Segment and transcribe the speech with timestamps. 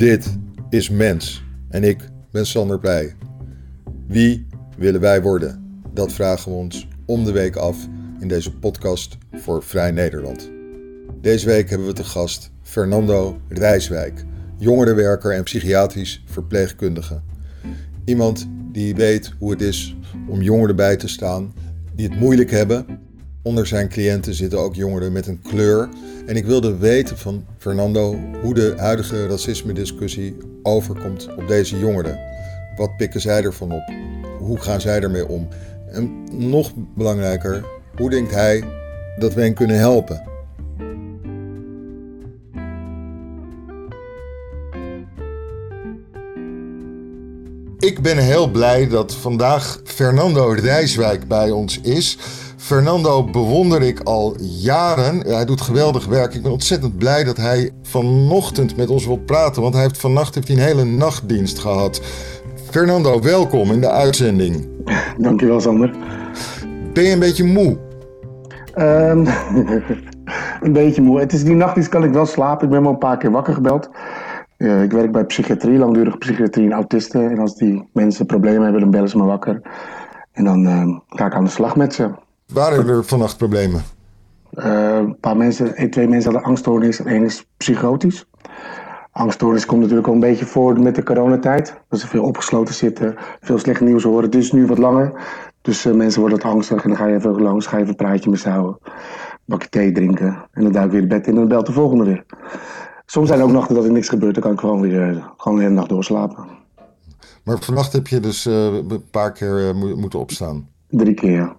[0.00, 0.36] Dit
[0.68, 3.16] is Mens en ik ben Sander Pleij.
[4.06, 4.46] Wie
[4.78, 5.82] willen wij worden?
[5.94, 7.88] Dat vragen we ons om de week af
[8.20, 10.50] in deze podcast voor Vrij Nederland.
[11.20, 14.24] Deze week hebben we te gast Fernando Rijswijk,
[14.58, 17.20] jongerenwerker en psychiatrisch verpleegkundige.
[18.04, 19.96] Iemand die weet hoe het is
[20.28, 21.54] om jongeren bij te staan
[21.94, 22.86] die het moeilijk hebben.
[23.42, 25.88] Onder zijn cliënten zitten ook jongeren met een kleur.
[26.30, 32.20] En ik wilde weten van Fernando hoe de huidige racisme-discussie overkomt op deze jongeren.
[32.76, 33.92] Wat pikken zij ervan op?
[34.38, 35.48] Hoe gaan zij ermee om?
[35.88, 37.64] En nog belangrijker,
[37.96, 38.64] hoe denkt hij
[39.18, 40.22] dat we hen kunnen helpen?
[47.78, 52.18] Ik ben heel blij dat vandaag Fernando Rijswijk bij ons is.
[52.60, 55.18] Fernando bewonder ik al jaren.
[55.20, 56.34] Hij doet geweldig werk.
[56.34, 59.62] Ik ben ontzettend blij dat hij vanochtend met ons wil praten.
[59.62, 62.02] Want hij heeft vannacht heeft hij een hele nachtdienst gehad.
[62.70, 64.68] Fernando, welkom in de uitzending.
[65.18, 65.94] Dankjewel, Sander.
[66.92, 67.78] Ben je een beetje moe?
[68.78, 69.26] Um,
[70.66, 71.20] een beetje moe.
[71.20, 72.64] Het is die nachtdienst kan ik wel slapen.
[72.64, 73.90] Ik ben wel een paar keer wakker gebeld.
[74.58, 77.30] Uh, ik werk bij psychiatrie, langdurige psychiatrie en autisten.
[77.30, 79.60] En als die mensen problemen hebben, dan bellen ze me wakker.
[80.32, 82.28] En dan uh, ga ik aan de slag met ze.
[82.52, 83.82] Waren er vannacht problemen?
[84.54, 88.26] Uh, een paar mensen, twee mensen hadden angststoornis en één is psychotisch.
[89.12, 91.80] Angststoornis komt natuurlijk al een beetje voor met de coronatijd.
[91.88, 94.24] Dat ze veel opgesloten zitten, veel slecht nieuws horen.
[94.24, 95.12] Het is nu wat langer.
[95.62, 97.98] Dus uh, mensen worden wat angstig en dan ga je even langs, ga je even
[97.98, 98.78] een praatje met ze houden.
[98.84, 101.66] Een bakje thee drinken en dan duik ik weer in bed in en dan belt
[101.66, 102.24] de volgende weer.
[103.06, 105.24] Soms zijn er ook nachten dat er niks gebeurt, dan kan ik gewoon weer uh,
[105.36, 106.46] gewoon de hele nacht doorslapen.
[107.44, 110.68] Maar vannacht heb je dus uh, een paar keer moeten opstaan?
[110.88, 111.56] Drie keer, ja.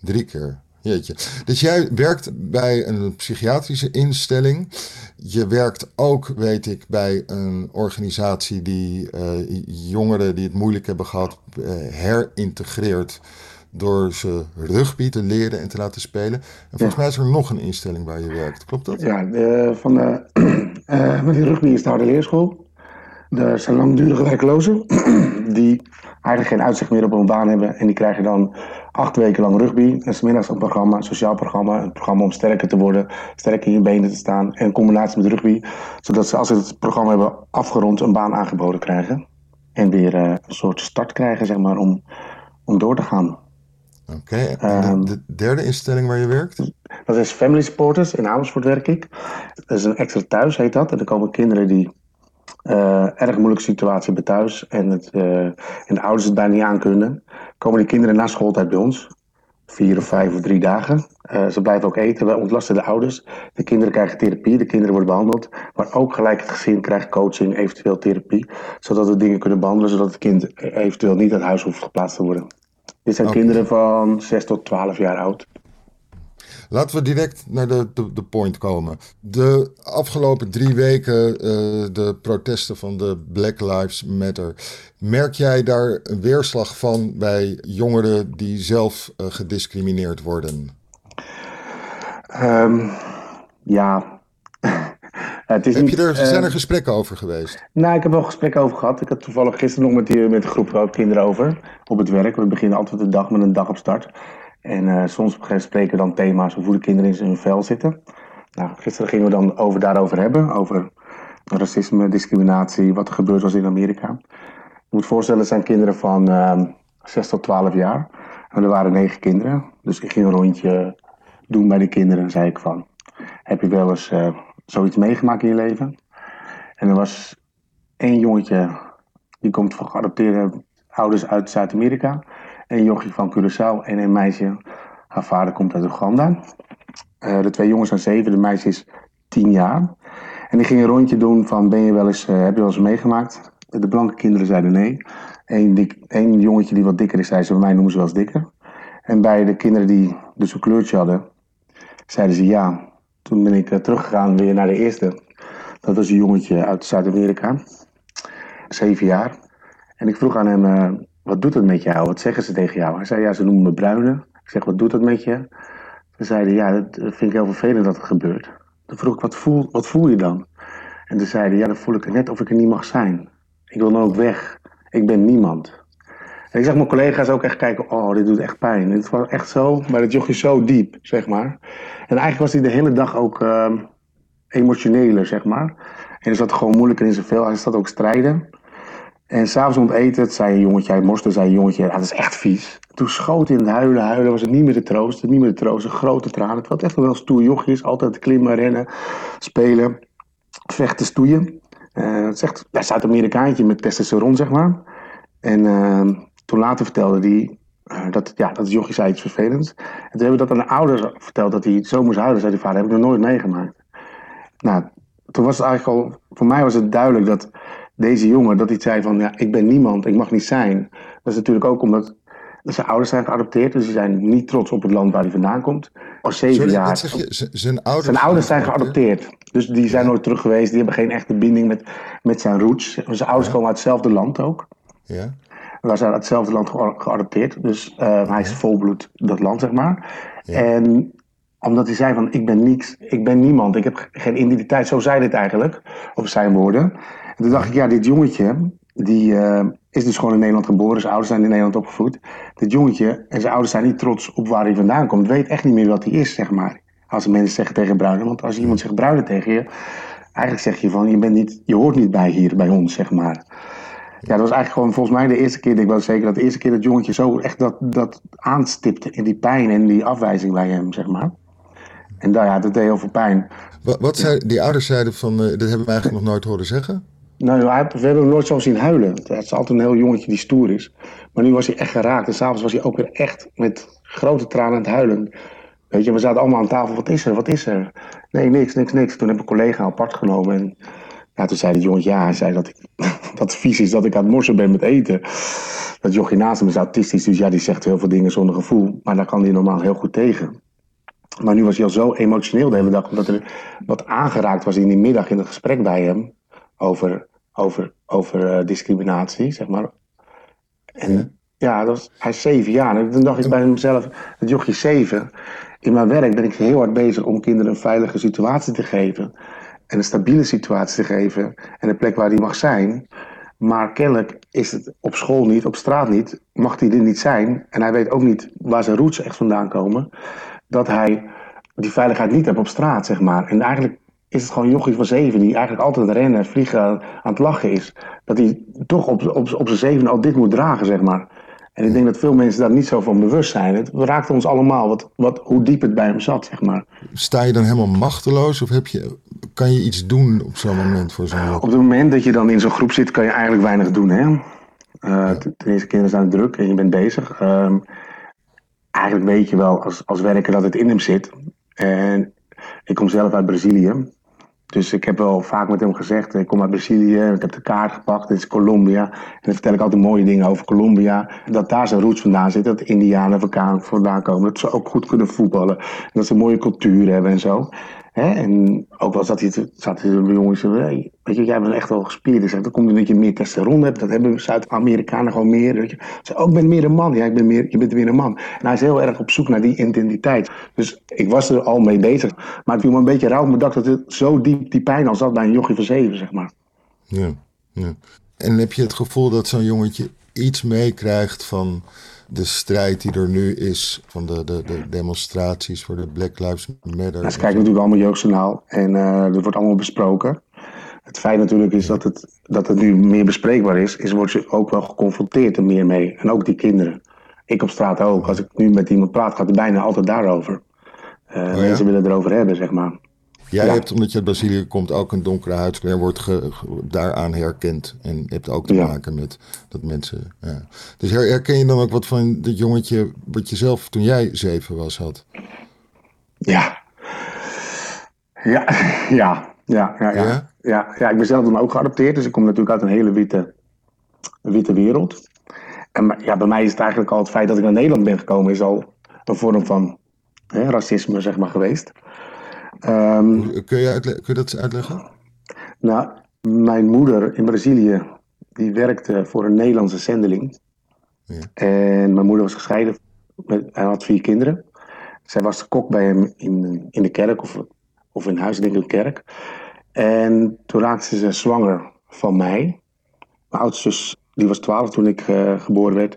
[0.00, 0.58] Drie keer.
[0.82, 1.14] Jeetje.
[1.44, 4.68] Dus jij werkt bij een psychiatrische instelling.
[5.16, 11.06] Je werkt ook, weet ik, bij een organisatie die uh, jongeren die het moeilijk hebben
[11.06, 13.20] gehad uh, herintegreert
[13.70, 16.32] door ze rugby te leren en te laten spelen.
[16.32, 16.98] En volgens ja.
[16.98, 18.64] mij is er nog een instelling waar je werkt.
[18.64, 19.00] Klopt dat?
[19.00, 20.22] Ja, de, van de,
[20.94, 22.68] uh, met die rugby is de harde leerschool.
[23.30, 24.84] Er zijn langdurige werklozen
[25.58, 25.82] die
[26.22, 27.74] eigenlijk geen uitzicht meer op een baan hebben.
[27.74, 28.54] En die krijgen dan
[28.90, 30.00] acht weken lang rugby.
[30.00, 31.82] En smiddags een programma, een sociaal programma.
[31.82, 33.06] Een programma om sterker te worden,
[33.36, 34.54] sterker in je benen te staan.
[34.54, 35.60] En in combinatie met rugby.
[36.00, 39.26] Zodat ze als ze het programma hebben afgerond een baan aangeboden krijgen.
[39.72, 42.02] En weer uh, een soort start krijgen, zeg maar, om,
[42.64, 43.38] om door te gaan.
[44.06, 44.90] Oké, okay.
[44.90, 46.72] um, de, de derde instelling waar je werkt?
[47.04, 48.14] Dat is Family Supporters.
[48.14, 49.08] In Amersfoort werk ik.
[49.54, 50.92] Dat is een extra thuis, heet dat.
[50.92, 51.90] En er komen kinderen die
[52.70, 55.54] uh, erg moeilijke situatie hebben thuis en, het, uh, en
[55.86, 57.22] de ouders het bijna niet aan kunnen,
[57.58, 59.08] komen die kinderen na schooltijd bij ons.
[59.66, 61.06] Vier of vijf of drie dagen.
[61.32, 62.26] Uh, ze blijven ook eten.
[62.26, 63.24] We ontlasten de ouders.
[63.54, 64.58] De kinderen krijgen therapie.
[64.58, 65.48] De kinderen worden behandeld.
[65.74, 68.50] Maar ook gelijk het gezin krijgt coaching, eventueel therapie.
[68.80, 69.90] Zodat we dingen kunnen behandelen.
[69.90, 72.46] Zodat het kind eventueel niet uit huis hoeft geplaatst te worden.
[73.02, 73.40] Dit zijn okay.
[73.40, 75.46] kinderen van 6 tot 12 jaar oud.
[76.72, 78.98] Laten we direct naar de, de, de point komen.
[79.20, 84.54] De afgelopen drie weken, uh, de protesten van de Black Lives Matter.
[84.98, 90.70] Merk jij daar een weerslag van bij jongeren die zelf uh, gediscrimineerd worden?
[92.42, 92.90] Um,
[93.62, 94.20] ja.
[95.46, 97.64] Het is heb niet, je er, zijn er uh, gesprekken over geweest?
[97.72, 99.00] Nou, ik heb wel gesprekken over gehad.
[99.00, 102.36] Ik had toevallig gisteren nog met, die, met een groep kinderen over op het werk.
[102.36, 104.08] We beginnen altijd de dag met een dag op start.
[104.60, 108.02] En uh, soms spreken we dan thema's hoe de kinderen in hun vel zitten.
[108.52, 110.90] Nou, gisteren gingen we dan over, daarover hebben, over
[111.44, 114.18] racisme, discriminatie, wat er gebeurd was in Amerika.
[114.68, 116.62] Je moet voorstellen, het zijn kinderen van uh,
[117.04, 118.08] 6 tot 12 jaar.
[118.48, 119.64] En er waren negen kinderen.
[119.82, 120.96] Dus ik ging een rondje
[121.46, 122.24] doen bij de kinderen.
[122.24, 122.86] En zei ik van,
[123.42, 125.94] heb je wel eens uh, zoiets meegemaakt in je leven?
[126.76, 127.36] En er was
[127.96, 128.68] één jongetje,
[129.40, 132.22] die komt van geadopteerde ouders uit Zuid-Amerika
[132.70, 134.56] een jochie van Curaçao en een meisje.
[135.08, 136.38] Haar vader komt uit Oeganda.
[137.20, 138.86] Uh, de twee jongens zijn zeven, de meisje is
[139.28, 139.94] tien jaar.
[140.48, 142.70] En die ging een rondje doen van, ben je wel eens, uh, heb je wel
[142.70, 143.52] eens meegemaakt?
[143.68, 144.96] De blanke kinderen zeiden nee.
[145.46, 145.96] Eén, dik,
[146.38, 148.48] jongetje die wat dikker is, zei ze, bij mij noemen ze wel eens dikker.
[149.02, 151.24] En bij de kinderen die dus een kleurtje hadden,
[152.06, 152.88] zeiden ze ja.
[153.22, 155.20] Toen ben ik uh, teruggegaan weer naar de eerste.
[155.80, 157.56] Dat was een jongetje uit Zuid-Amerika.
[158.68, 159.38] Zeven jaar.
[159.96, 162.06] En ik vroeg aan hem, wat doet het met jou?
[162.06, 162.96] Wat zeggen ze tegen jou?
[162.96, 164.12] Hij zei, ja, ze noemen me bruine.
[164.42, 165.48] Ik zeg, wat doet dat met je?
[166.16, 168.50] Ze zeiden, ja, dat vind ik heel vervelend dat het gebeurt.
[168.86, 170.46] Toen vroeg ik, wat voel, wat voel je dan?
[171.06, 173.28] En toen zeiden, ja, dan voel ik net of ik er niet mag zijn.
[173.66, 174.58] Ik wil dan ook weg.
[174.88, 175.84] Ik ben niemand.
[176.50, 178.90] En ik zag mijn collega's ook echt kijken, oh, dit doet echt pijn.
[178.90, 181.58] Het was echt zo, maar het jochje zo diep, zeg maar.
[182.06, 183.72] En eigenlijk was hij de hele dag ook uh,
[184.48, 185.66] emotioneler, zeg maar.
[186.08, 187.44] En hij zat gewoon moeilijker in zijn vel.
[187.44, 188.48] Hij zat ook strijden.
[189.30, 192.02] En s'avonds rond eten, het zei een jongetje, hij morste, zei een jongetje, ah, dat
[192.02, 192.78] is echt vies.
[192.94, 195.54] Toen schoot hij in het huilen, huilen, was het niet meer te troosten, niet meer
[195.54, 196.56] te troosten, grote tranen.
[196.56, 198.86] Het was echt wel een stoer jochie altijd klimmen, rennen,
[199.38, 199.98] spelen,
[200.72, 201.60] vechten, stoeien.
[201.94, 204.82] Uh, het is echt een Zuid-Amerikaantje met testosteron, zeg maar.
[205.40, 206.08] En uh,
[206.44, 209.74] toen later vertelde hij uh, dat, ja, dat jochie zei iets vervelends.
[209.76, 212.52] En toen hebben we dat aan de ouders verteld, dat hij zo moest huilen, zei
[212.52, 213.82] die vader, heb ik nog nooit meegemaakt.
[214.58, 214.84] Nou,
[215.30, 217.50] toen was het eigenlijk al, voor mij was het duidelijk dat
[218.00, 220.88] deze jongen, dat hij zei van, ja, ik ben niemand, ik mag niet zijn.
[221.22, 222.14] Dat is natuurlijk ook omdat
[222.62, 225.60] zijn ouders zijn geadopteerd, dus ze zijn niet trots op het land waar hij vandaan
[225.60, 225.90] komt.
[226.22, 227.00] Al zeven Sorry, jaar.
[227.02, 227.48] je?
[227.50, 229.28] Zijn ouders, Zijn ouders zijn geadopteerd.
[229.52, 230.68] Dus die zijn nooit terug geweest.
[230.68, 231.82] Die hebben geen echte binding met,
[232.22, 232.94] met zijn roots.
[232.94, 234.66] Zijn ouders komen uit hetzelfde land ook.
[235.02, 235.34] Ja?
[235.80, 237.62] Wij zijn uit hetzelfde land ge- geadopteerd.
[237.62, 240.14] Dus eh, hij is volbloed dat land, zeg maar.
[240.42, 240.62] Ja.
[240.62, 241.12] En
[241.58, 244.86] omdat hij zei van, ik ben niets, ik ben niemand, ik heb geen identiteit.
[244.86, 245.82] Zo zei het eigenlijk,
[246.14, 246.92] op zijn woorden.
[247.40, 251.00] En toen dacht ik, ja, dit jongetje, die eh, is dus gewoon in Nederland geboren.
[251.00, 252.18] Zijn ouders zijn in Nederland opgevoed.
[252.54, 255.26] Dit jongetje en zijn ouders zijn niet trots op waar hij vandaan komt.
[255.26, 256.80] Weet echt niet meer wat hij is, zeg maar.
[257.06, 258.26] Als mensen zeggen tegen Bruinen.
[258.26, 259.64] Want als iemand zegt Bruinen tegen je,
[260.32, 263.10] eigenlijk zeg je van, je, bent niet, je hoort niet bij hier, bij ons, zeg
[263.10, 263.44] maar.
[264.20, 266.42] Ja, dat was eigenlijk gewoon volgens mij de eerste keer, ik weet zeker dat de
[266.42, 270.52] eerste keer dat jongetje zo echt dat, dat aanstipte in die pijn en die afwijzing
[270.52, 271.30] bij hem, zeg maar.
[272.18, 273.50] En daar, ja, dat deed heel veel pijn.
[273.82, 276.66] Wat, wat zei, die ouders zeiden van, eh, dat hebben we eigenlijk nog nooit horen
[276.66, 277.04] zeggen.
[277.44, 279.10] Nou, we hebben hem nooit zo zien huilen.
[279.10, 280.94] Het is altijd een heel jongetje die stoer is.
[281.32, 282.26] Maar nu was hij echt geraakt.
[282.26, 285.30] En s'avonds was hij ook weer echt met grote tranen aan het huilen.
[285.88, 286.94] Weet je, we zaten allemaal aan tafel.
[286.94, 287.34] Wat is er?
[287.34, 287.92] Wat is er?
[288.30, 289.16] Nee, niks, niks, niks.
[289.16, 290.76] Toen heb ik een collega apart genomen.
[291.34, 292.76] En toen zei het jongetje, ja, hij zei dat, ik,
[293.38, 295.20] dat vies is dat ik aan het morsen ben met eten.
[296.00, 299.00] Dat jochie naast hem is autistisch, dus ja, die zegt heel veel dingen zonder gevoel.
[299.02, 300.62] Maar daar kan hij normaal heel goed tegen.
[301.42, 303.52] Maar nu was hij al zo emotioneel de hele dag, omdat er
[303.86, 306.32] wat aangeraakt was in die middag in het gesprek bij hem
[306.76, 307.28] over,
[307.60, 309.90] over, over eh, discriminatie, zeg maar.
[310.92, 312.96] En ja, dat was, hij is zeven jaar.
[312.96, 314.08] En toen dacht ik bij mezelf,
[314.38, 315.30] het jochie zeven.
[315.80, 319.32] In mijn werk ben ik heel hard bezig om kinderen een veilige situatie te geven.
[319.86, 321.54] En een stabiele situatie te geven.
[321.78, 323.08] En een plek waar hij mag zijn.
[323.56, 327.66] Maar kennelijk is het op school niet, op straat niet, mag hij er niet zijn.
[327.70, 330.08] En hij weet ook niet waar zijn roots echt vandaan komen.
[330.66, 331.24] Dat hij
[331.74, 333.48] die veiligheid niet heeft op straat, zeg maar.
[333.48, 333.98] En eigenlijk
[334.30, 337.72] is het gewoon een jochie van zeven die eigenlijk altijd rennen, vliegen, aan het lachen
[337.72, 337.92] is.
[338.24, 341.28] Dat hij toch op, op, op zijn zeven al dit moet dragen, zeg maar.
[341.72, 343.74] En ik denk dat veel mensen daar niet zo van bewust zijn.
[343.74, 346.84] Het raakt ons allemaal wat, wat, hoe diep het bij hem zat, zeg maar.
[347.12, 349.16] Sta je dan helemaal machteloos of heb je,
[349.54, 352.50] kan je iets doen op zo'n moment voor zo'n Op het moment dat je dan
[352.50, 354.08] in zo'n groep zit, kan je eigenlijk weinig doen.
[354.08, 354.28] Hè?
[355.00, 357.40] Uh, ten eerste, kinderen zijn druk en je bent bezig.
[357.40, 357.74] Uh,
[358.90, 361.30] eigenlijk weet je wel als, als werker dat het in hem zit.
[361.74, 362.32] En
[362.84, 363.92] ik kom zelf uit Brazilië.
[364.70, 367.62] Dus ik heb wel vaak met hem gezegd, ik kom uit Brazilië, ik heb de
[367.62, 369.02] kaart gepakt, dit is Colombia.
[369.12, 371.30] En dan vertel ik altijd mooie dingen over Colombia.
[371.50, 373.40] Dat daar zijn roots vandaan zitten, dat de Indianen
[373.80, 374.42] vandaan komen.
[374.42, 375.78] Dat ze ook goed kunnen voetballen.
[375.78, 377.68] En dat ze een mooie cultuur hebben en zo.
[378.20, 381.88] En ook wel zat hij, zat hij de jongens, hey, weet je, jij bent echt
[381.88, 382.40] wel gespierd.
[382.40, 384.00] Dus dat komt omdat je meer testosteron hebt.
[384.00, 385.74] Dat hebben Zuid-Amerikanen gewoon meer.
[385.74, 385.98] Weet je.
[386.22, 387.14] Ze ook, ik ben meer een man.
[387.14, 388.36] Ja, ik ben meer, je bent weer een man.
[388.36, 390.50] En hij is heel erg op zoek naar die identiteit.
[390.74, 392.36] Dus ik was er al mee bezig.
[392.36, 395.08] Maar het viel me een beetje rauw op mijn dat het zo diep die pijn
[395.08, 396.50] al zat bij een jochie van zeven, zeg maar.
[397.04, 397.34] Ja,
[397.72, 397.94] ja.
[398.36, 401.82] En heb je het gevoel dat zo'n jongetje iets meekrijgt van
[402.32, 406.68] de strijd die er nu is, van de, de, de demonstraties voor de Black Lives
[406.82, 407.20] Matter.
[407.20, 410.42] Nou, ze kijken natuurlijk allemaal jeugdjournaal en uh, er wordt allemaal besproken.
[411.02, 414.50] Het feit natuurlijk is dat het, dat het nu meer bespreekbaar is, is wordt je
[414.50, 416.14] ook wel geconfronteerd er meer mee.
[416.14, 417.02] En ook die kinderen.
[417.44, 418.26] Ik op straat ook.
[418.26, 420.60] Als ik nu met iemand praat, gaat het bijna altijd daarover.
[421.30, 421.60] Uh, oh, ja?
[421.60, 422.98] Mensen willen erover hebben, zeg maar.
[423.50, 423.72] Jij ja.
[423.72, 425.98] hebt, omdat je uit Brazilië komt, ook een donkere huidskleur.
[425.98, 427.96] wordt ge, ge, daaraan herkend.
[428.02, 428.86] En hebt ook te ja.
[428.86, 429.38] maken met
[429.68, 430.32] dat mensen.
[430.40, 430.62] Ja.
[430.96, 433.10] Dus herken je dan ook wat van dat jongetje.
[433.24, 435.24] wat je zelf toen jij zeven was had?
[436.38, 436.78] Ja.
[438.42, 438.64] Ja,
[439.10, 440.12] ja, ja, ja.
[440.14, 440.94] Ja, ja.
[440.98, 442.14] ja ik ben zelf dan ook geadopteerd.
[442.14, 443.54] Dus ik kom natuurlijk uit een hele witte,
[444.40, 445.28] witte wereld.
[445.92, 448.18] En ja, bij mij is het eigenlijk al het feit dat ik naar Nederland ben
[448.18, 448.52] gekomen.
[448.52, 449.98] is al een vorm van
[450.46, 451.92] hè, racisme, zeg maar, geweest.
[452.88, 455.10] Um, kun, je kun je dat uitleggen?
[455.78, 456.08] Nou,
[456.40, 458.02] mijn moeder in Brazilië,
[458.52, 460.58] die werkte voor een Nederlandse zendeling.
[461.24, 461.40] Ja.
[461.54, 462.96] En mijn moeder was gescheiden,
[463.34, 464.64] met, hij had vier kinderen.
[465.22, 467.62] Zij was de kok bij hem in, in de kerk, of,
[468.12, 469.24] of in huis, denk ik, een kerk.
[469.92, 472.80] En toen raakte ze zwanger van mij.
[473.48, 476.16] Mijn oudste zus, die was twaalf toen ik uh, geboren werd.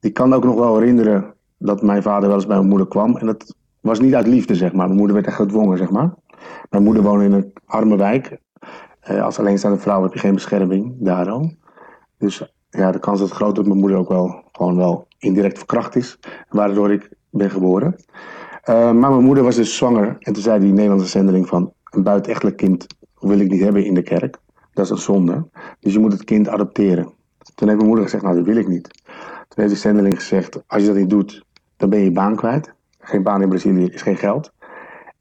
[0.00, 3.16] Die kan ook nog wel herinneren dat mijn vader wel eens bij mijn moeder kwam.
[3.16, 3.54] En dat
[3.86, 4.86] was niet uit liefde, zeg maar.
[4.86, 6.14] Mijn moeder werd echt gedwongen, zeg maar.
[6.70, 8.38] Mijn moeder woonde in een arme wijk.
[9.10, 11.56] Uh, als alleenstaande vrouw heb je geen bescherming daarom.
[12.18, 15.96] Dus ja, de kans is groot dat mijn moeder ook wel gewoon wel indirect verkracht
[15.96, 16.18] is.
[16.48, 17.94] Waardoor ik ben geboren.
[18.68, 20.16] Uh, maar mijn moeder was dus zwanger.
[20.18, 21.72] En toen zei die Nederlandse zendeling van...
[21.90, 22.86] een buitenechtelijk kind
[23.18, 24.38] wil ik niet hebben in de kerk.
[24.72, 25.48] Dat is een zonde.
[25.80, 27.12] Dus je moet het kind adopteren.
[27.54, 29.02] Toen heeft mijn moeder gezegd, nou dat wil ik niet.
[29.48, 31.44] Toen heeft de zendeling gezegd, als je dat niet doet,
[31.76, 32.74] dan ben je baan kwijt.
[33.06, 34.52] Geen baan in Brazilië is geen geld.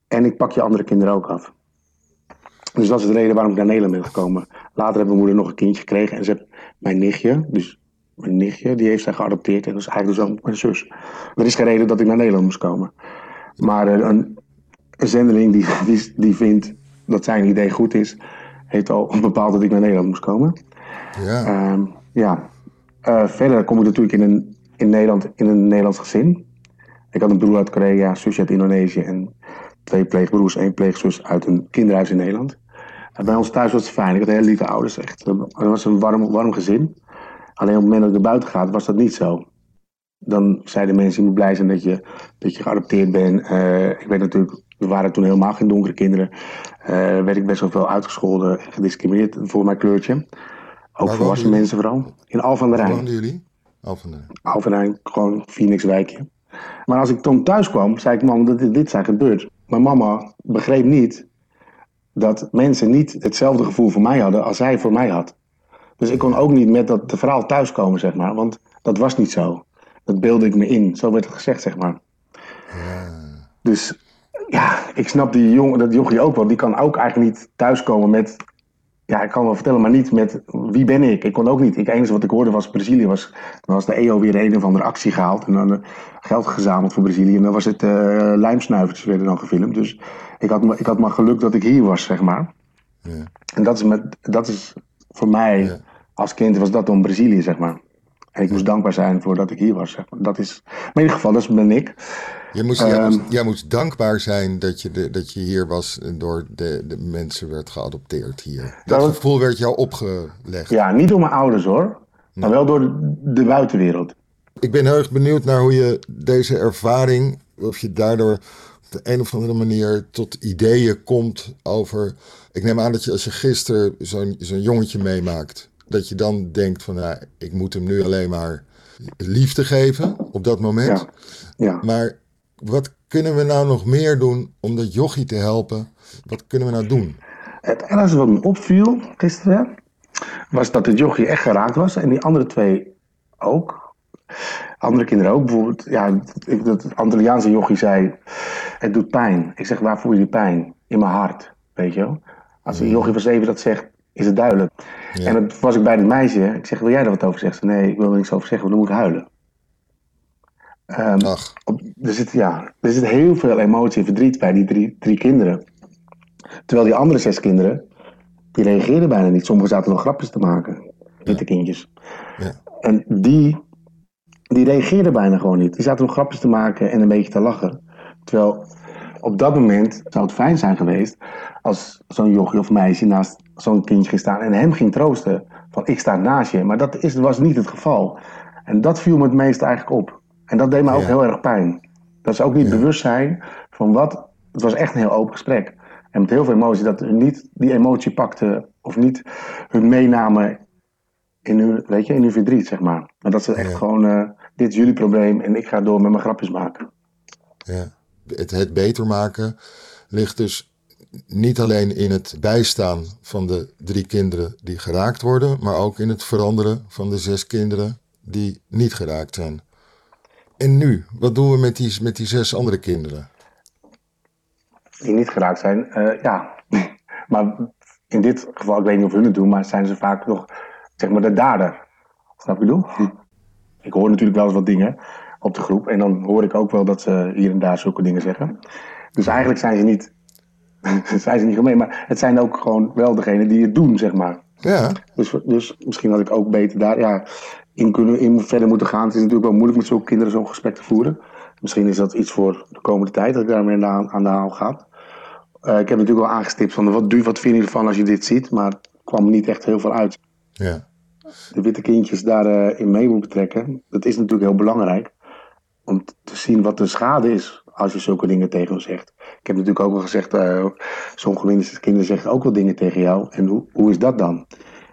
[0.08, 1.54] En ik pak je andere kinderen ook af.
[2.74, 4.48] Dus dat is de reden waarom ik naar Nederland ben gekomen.
[4.74, 6.18] Later heeft mijn moeder nog een kindje gekregen.
[6.18, 6.46] En ze heeft
[6.78, 7.80] mijn nichtje, dus
[8.16, 9.66] mijn nichtje, die heeft zij geadopteerd.
[9.66, 10.92] En dat is eigenlijk dus ook mijn zus.
[11.36, 12.94] Er is geen reden dat ik naar Nederland moest komen.
[13.56, 14.38] Maar eh, een,
[14.98, 15.66] een zendeling die,
[15.96, 16.74] die, die vindt
[17.06, 18.18] dat zijn idee goed is,
[18.66, 20.54] heeft al bepaald dat ik naar Nederland moest komen.
[21.24, 21.72] Ja.
[21.72, 22.50] Um, ja.
[23.08, 26.45] Uh, verder kom ik natuurlijk in, een, in Nederland in een Nederlands gezin.
[27.16, 29.34] Ik had een broer uit Korea, zusje uit Indonesië en
[29.84, 32.58] twee pleegbroers, één pleegzus uit een kinderhuis in Nederland.
[33.14, 34.14] En bij ons thuis was het fijn.
[34.16, 34.98] Ik had hele lieve ouders.
[34.98, 35.26] Echt.
[35.26, 36.96] Het was een warm, warm gezin.
[37.54, 39.44] Alleen op het moment dat ik naar buiten ga, was dat niet zo.
[40.18, 42.06] Dan zeiden mensen, je moet blij zijn dat je,
[42.38, 43.42] dat je geadopteerd bent.
[43.42, 46.30] Uh, ik weet natuurlijk, er waren toen helemaal geen donkere kinderen.
[46.32, 46.88] Uh,
[47.24, 50.14] werd ik best wel veel uitgescholden en gediscrimineerd voor mijn kleurtje.
[50.94, 52.16] Ook Waar volwassen mensen vooral.
[52.28, 53.00] In Al van der Waar Rijn.
[53.00, 53.44] woonden jullie?
[53.82, 54.18] Al van de...
[54.42, 56.34] Al van der Rijn, gewoon Phoenixwijkje.
[56.86, 59.50] Maar als ik toen thuis kwam, zei ik, mam, dat dit, dit zijn gebeurd.
[59.68, 61.28] Mijn mama begreep niet
[62.14, 65.36] dat mensen niet hetzelfde gevoel voor mij hadden als zij voor mij had.
[65.98, 68.36] Dus ik kon ook niet met dat de verhaal thuiskomen, zeg maar.
[68.36, 69.66] Want dat was niet zo.
[70.04, 70.96] Dat beelde ik me in.
[70.96, 72.00] Zo werd het gezegd, zeg maar.
[73.62, 74.06] Dus
[74.48, 76.48] ja, ik snap die jongen, dat jochie ook wel.
[76.48, 78.36] Die kan ook eigenlijk niet thuiskomen met...
[79.06, 81.24] Ja, ik kan wel vertellen, maar niet met wie ben ik.
[81.24, 81.76] Ik kon ook niet.
[81.76, 83.08] Het enige wat ik hoorde was Brazilië.
[83.08, 85.46] Was, dan was de EO weer een of andere actie gehaald.
[85.46, 85.80] En dan eh,
[86.20, 87.36] geld gezameld voor Brazilië.
[87.36, 87.90] En dan was het uh,
[88.36, 89.74] lijmsnuivertjes werden dan gefilmd.
[89.74, 90.00] Dus
[90.40, 92.54] ik had, maar- ik had maar geluk dat ik hier was, zeg maar.
[93.02, 93.24] Ja.
[93.56, 94.74] En dat is, met, dat is
[95.10, 95.78] voor mij, Ja.
[96.14, 97.80] als kind was dat dan Brazilië, zeg maar.
[98.36, 100.22] En ik moest dankbaar zijn voor dat ik hier was, zeg maar.
[100.22, 101.94] Dat is, maar in ieder geval, dat ben ik.
[102.54, 103.04] Je moest, jij, Ehm.
[103.06, 106.84] moest, jij moest dankbaar zijn dat je, de, dat je hier was en door de,
[106.88, 108.82] de mensen werd geadopteerd hier.
[108.86, 110.70] Dat Dat- gevoel werd jou opgelegd.
[110.70, 111.98] Ja, niet door mijn ouders hoor,
[112.34, 114.14] maar wel door de, de buitenwereld.
[114.60, 119.12] Ik ben heel erg benieuwd naar hoe je deze ervaring, of je daardoor op de
[119.12, 122.14] een of andere manier tot ideeën komt over.
[122.52, 126.52] Ik neem aan dat je als je gisteren zo'n zo'n jongetje meemaakt, dat je dan
[126.52, 128.64] denkt van nou, ik moet hem nu alleen maar
[129.18, 131.00] liefde geven op dat moment.
[131.00, 131.80] Ja, ja.
[131.84, 132.18] Maar
[132.56, 135.88] wat kunnen we nou nog meer doen om dat jochie te helpen?
[136.26, 137.16] Wat kunnen we nou doen?
[137.62, 139.76] Het enige wat me opviel gisteren,
[140.50, 141.96] was dat het jochie echt geraakt was.
[141.96, 142.94] En die andere twee
[143.38, 143.94] ook.
[144.78, 145.46] Andere kinderen ook.
[145.46, 148.14] Bijvoorbeeld, ja, ik- dat Antilliaanse jochie zei,
[148.80, 149.52] het doet pijn.
[149.56, 150.74] Ik zeg, waar voel je die pijn?
[150.88, 152.22] In mijn hart, weet je wel.
[152.64, 154.72] Als een jochie van zeven dat zegt, is het duidelijk.
[155.18, 155.26] Ja.
[155.26, 156.54] En dan was ik bij het meisje.
[156.56, 157.68] Ik zeg, wil jij er wat over zeggen?
[157.68, 159.28] Nee, ik wil er niks over zeggen, want dan moet ik huilen.
[161.26, 164.96] Ach, op- er, zit, ja, er zit heel veel emotie en verdriet bij die drie,
[165.00, 165.64] drie kinderen.
[166.66, 167.88] Terwijl die andere zes kinderen,
[168.52, 169.46] die reageerden bijna niet.
[169.46, 170.92] Sommigen zaten nog grapjes te maken
[171.24, 171.92] met de kindjes.
[172.38, 172.52] ja.
[172.80, 173.58] En die,
[174.42, 175.74] die reageerden bijna gewoon niet.
[175.74, 177.82] Die zaten nog grapjes te maken en een beetje te lachen.
[178.24, 178.66] Terwijl
[179.26, 181.18] op dat moment zou het fijn zijn geweest
[181.62, 185.44] als zo'n jochie of meisje naast zo'n kindje ging staan en hem ging troosten.
[185.70, 186.64] Van ik sta naast je.
[186.64, 188.18] Maar dat is, was niet het geval.
[188.64, 190.22] En dat viel me het meest eigenlijk op.
[190.46, 191.08] En dat deed me ook Ja.
[191.08, 191.90] heel erg pijn.
[192.22, 194.28] Dat ze ook niet bewust zijn van wat.
[194.52, 195.76] Het was echt een heel open gesprek.
[196.12, 199.22] En met heel veel emotie, dat hun niet die emotie pakten of niet
[199.68, 200.60] hun meenamen
[201.42, 203.10] in hun, weet je, in hun verdriet, zeg maar.
[203.20, 203.78] Maar dat ze echt Ja.
[203.78, 206.90] gewoon, eh, dit is jullie probleem en ik ga door met mijn grapjes maken.
[207.58, 207.84] Ja.
[208.28, 209.58] Het, het beter maken
[210.08, 210.74] ligt dus
[211.28, 216.10] niet alleen in het bijstaan van de drie kinderen die geraakt worden, maar ook in
[216.10, 219.62] het veranderen van de zes kinderen die niet geraakt zijn.
[220.58, 223.30] En nu, wat doen we met die, met die zes andere kinderen?
[225.00, 226.54] Die niet geraakt zijn, eh, ja.
[227.28, 227.56] maar
[228.08, 230.46] in dit geval, ik weet niet of hun het doen, maar zijn ze vaak nog,
[230.96, 231.88] zeg maar, de dader.
[232.38, 232.86] Snap je bedoel?
[233.82, 234.98] Ik hoor natuurlijk wel eens wat dingen
[235.46, 238.02] op de groep en dan hoor ik ook wel dat ze hier en daar zulke
[238.02, 238.60] dingen zeggen.
[239.12, 240.14] Dus eigenlijk zijn ze niet,
[241.24, 244.14] zijn ze niet gemeen, maar het zijn ook gewoon wel degenen die het doen, zeg
[244.14, 244.40] maar.
[244.60, 247.24] Ja, Dus, dus misschien had ik ook beter daar ja,
[247.74, 249.06] in, kunnen, in verder moeten gaan.
[249.06, 251.20] Het is natuurlijk wel moeilijk met zulke kinderen zo'n gesprek te voeren.
[251.62, 254.50] Misschien is dat iets voor de komende tijd dat ik daarmee aan, aan de haal
[254.50, 254.88] ga.
[255.62, 258.26] Eh, ik heb natuurlijk wel aangestipt van wat, wat vind je ervan als je dit
[258.26, 260.20] ziet, maar het kwam niet echt heel veel uit.
[260.52, 260.88] ja,
[261.54, 265.14] De witte kindjes daarin in mee moet betrekken, dat is natuurlijk heel belangrijk.
[265.86, 269.14] Om te zien wat de schade is als je zulke dingen tegen hem zegt.
[269.18, 270.66] Ik heb natuurlijk ook wel gezegd, uh,
[271.16, 273.28] sommige kinderen zeggen ook wel dingen tegen jou.
[273.30, 274.48] En hoe, hoe is dat dan?